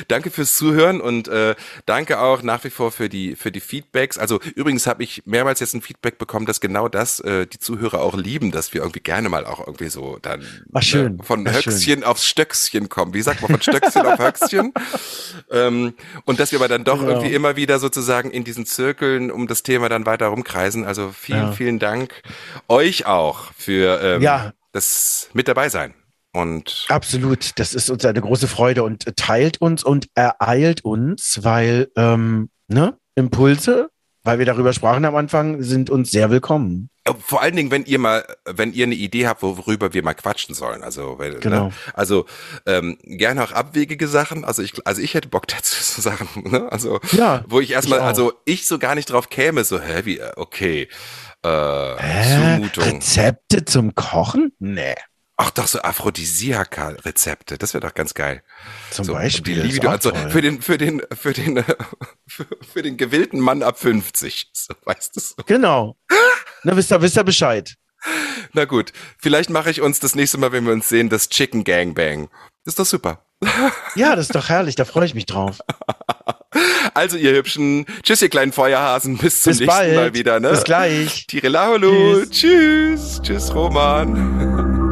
Danke 0.08 0.30
fürs 0.32 0.56
Zuhören 0.56 1.02
und 1.02 1.28
äh, 1.28 1.56
danke 1.86 2.20
auch 2.20 2.42
nach 2.44 2.64
wie 2.64 2.70
vor 2.70 2.92
für 2.92 3.10
die 3.10 3.36
für 3.36 3.52
die 3.52 3.60
Feedbacks. 3.62 4.18
Also 4.18 4.40
übrigens 4.56 4.88
habe 4.88 5.04
ich 5.04 5.24
mehrmals 5.26 5.60
jetzt 5.60 5.74
ein 5.74 5.82
Feedback 5.82 6.18
bekommen, 6.18 6.46
dass 6.46 6.60
genau 6.62 6.88
das 6.88 7.20
äh, 7.22 7.46
die 7.48 7.60
Zuhörer 7.60 8.02
auch 8.02 8.16
lieben, 8.18 8.52
dass 8.52 8.74
wir 8.74 8.82
irgendwie 8.82 9.00
gerne 9.00 9.30
mal 9.30 9.46
auch 9.46 9.66
irgendwie 9.66 9.90
so 9.90 10.18
dann 10.22 10.46
Ach, 10.74 10.82
schön. 10.84 11.18
ne, 11.18 11.24
von 11.24 11.48
Ach, 11.48 11.62
schön. 11.62 11.74
Höchstchen 11.74 12.04
aufs 12.04 12.26
Stöckchen 12.26 12.90
kommen. 12.90 13.14
Wie 13.14 13.22
sagt 13.22 13.42
man 13.42 13.52
von 13.52 13.62
Stöckchen 13.62 14.06
auf 14.06 14.20
Höchstchen? 14.40 14.74
ähm, 15.52 15.94
und 16.26 16.40
dass 16.40 16.52
wir 16.52 16.60
aber 16.60 16.68
dann 16.68 16.84
doch 16.84 17.00
Genau. 17.00 17.12
irgendwie 17.12 17.34
immer 17.34 17.56
wieder 17.56 17.80
sozusagen 17.80 18.32
in 18.32 18.44
diesen 18.44 18.66
Zirkeln 18.66 19.32
um 19.32 19.48
das 19.48 19.64
Thema 19.64 19.90
dann 19.90 20.06
weiter 20.06 20.28
rumkreisen. 20.28 20.86
Also 20.86 21.12
vielen, 21.18 21.48
Ja. 21.48 21.52
vielen 21.52 21.80
Dank 21.80 22.22
euch 22.68 23.06
auch 23.06 23.52
für 23.58 24.02
ähm, 24.02 24.22
Ja. 24.22 24.54
das 24.72 25.30
mit 25.34 25.48
dabei 25.48 25.70
sein. 25.70 25.94
Und 26.34 26.86
Absolut. 26.88 27.52
Das 27.60 27.74
ist 27.74 27.90
uns 27.90 28.06
eine 28.06 28.22
große 28.22 28.48
Freude 28.48 28.84
und 28.84 29.06
teilt 29.18 29.60
uns 29.60 29.84
und 29.84 30.08
ereilt 30.16 30.86
uns, 30.86 31.40
weil 31.44 31.90
ähm, 31.98 32.50
ne, 32.70 32.98
Impulse, 33.16 33.90
weil 34.24 34.40
wir 34.40 34.46
darüber 34.46 34.74
sprachen 34.74 35.06
am 35.06 35.16
Anfang, 35.16 35.62
sind 35.64 35.90
uns 35.90 36.12
sehr 36.12 36.30
willkommen. 36.30 36.90
vor 37.26 37.42
allen 37.42 37.56
Dingen, 37.56 37.72
wenn 37.72 37.86
ihr 37.86 37.98
mal, 37.98 38.24
wenn 38.46 38.74
ihr 38.74 38.86
eine 38.86 38.94
Idee 38.96 39.28
habt, 39.28 39.42
worüber 39.42 39.94
wir 39.94 40.04
mal 40.04 40.14
quatschen 40.14 40.54
sollen. 40.54 40.84
Also, 40.84 41.18
weil, 41.18 41.40
Genau. 41.40 41.66
ne? 41.66 41.74
also 41.94 42.26
ähm, 42.68 42.98
gerne 43.02 43.44
auch 43.44 43.52
abwegige 43.52 44.08
Sachen. 44.08 44.46
Also 44.46 44.62
ich, 44.62 44.74
also 44.86 45.02
ich 45.02 45.14
hätte 45.16 45.28
Bock 45.30 45.48
dazu 45.48 45.82
zu 45.82 46.02
sagen. 46.02 46.28
Ne? 46.50 46.72
Also 46.72 47.00
Ja, 47.14 47.44
wo 47.48 47.60
ich 47.60 47.72
erstmal, 47.72 48.00
also 48.02 48.34
ich 48.46 48.68
so 48.68 48.78
gar 48.78 48.96
nicht 48.96 49.10
drauf 49.12 49.30
käme, 49.30 49.64
so 49.64 49.80
hä, 49.82 50.02
wie, 50.06 50.20
äh, 50.20 50.32
okay, 50.36 50.88
äh, 51.44 51.96
Hä? 51.98 52.56
Zumutung. 52.58 52.84
Rezepte 52.84 53.66
zum 53.66 53.96
Kochen? 53.96 54.54
Nee. 54.60 54.94
Ach 55.44 55.50
doch, 55.50 55.66
so 55.66 55.82
Aphrodisiaka-Rezepte, 55.82 57.58
das 57.58 57.74
wäre 57.74 57.82
doch 57.82 57.96
ganz 57.96 58.14
geil. 58.14 58.44
Zum 58.92 59.06
so, 59.06 59.14
Beispiel. 59.14 59.56
Die 59.56 59.62
Libido, 59.70 59.90
also 59.90 60.12
toll. 60.12 60.30
für 60.30 60.42
den, 60.44 60.62
für 60.62 60.78
den, 60.78 61.02
für 61.20 61.34
den, 61.34 61.58
äh, 61.58 61.64
für, 62.28 62.46
für 62.72 62.84
den 62.84 62.96
gewillten 62.96 63.40
Mann 63.40 63.64
ab 63.64 63.80
50. 63.80 64.52
So, 64.54 64.76
weißt 64.86 65.16
du 65.16 65.20
so. 65.20 65.34
Genau. 65.48 65.98
Na, 66.62 66.78
wisst 66.78 66.92
ihr, 66.92 67.02
wisst 67.02 67.18
ihr 67.18 67.24
Bescheid. 67.24 67.74
Na 68.54 68.66
gut, 68.66 68.94
vielleicht 69.18 69.50
mache 69.50 69.72
ich 69.72 69.82
uns 69.82 70.00
das 70.00 70.14
nächste 70.14 70.38
Mal, 70.38 70.52
wenn 70.52 70.64
wir 70.64 70.74
uns 70.74 70.88
sehen, 70.90 71.10
das 71.10 71.28
Chicken 71.30 71.64
Gangbang. 71.64 72.30
Ist 72.66 72.78
doch 72.78 72.86
super. 72.86 73.26
Ja, 73.96 74.16
das 74.16 74.28
ist 74.28 74.36
doch 74.36 74.48
herrlich, 74.48 74.76
da 74.76 74.86
freue 74.86 75.06
ich 75.06 75.16
mich 75.16 75.26
drauf. 75.26 75.58
Also 76.94 77.18
ihr 77.18 77.34
Hübschen, 77.34 77.86
tschüss 78.04 78.22
ihr 78.22 78.30
kleinen 78.30 78.52
Feuerhasen, 78.52 79.18
bis 79.18 79.42
zum 79.42 79.52
Bis 79.52 79.62
nächsten 79.62 79.76
bald. 79.76 79.96
Mal 79.96 80.14
wieder, 80.14 80.40
ne? 80.40 80.52
Bis 80.52 80.64
gleich. 80.64 81.26
Tirelaulu, 81.28 82.26
tschüss, 82.28 83.20
tschüss 83.24 83.54
Roman. 83.54 84.88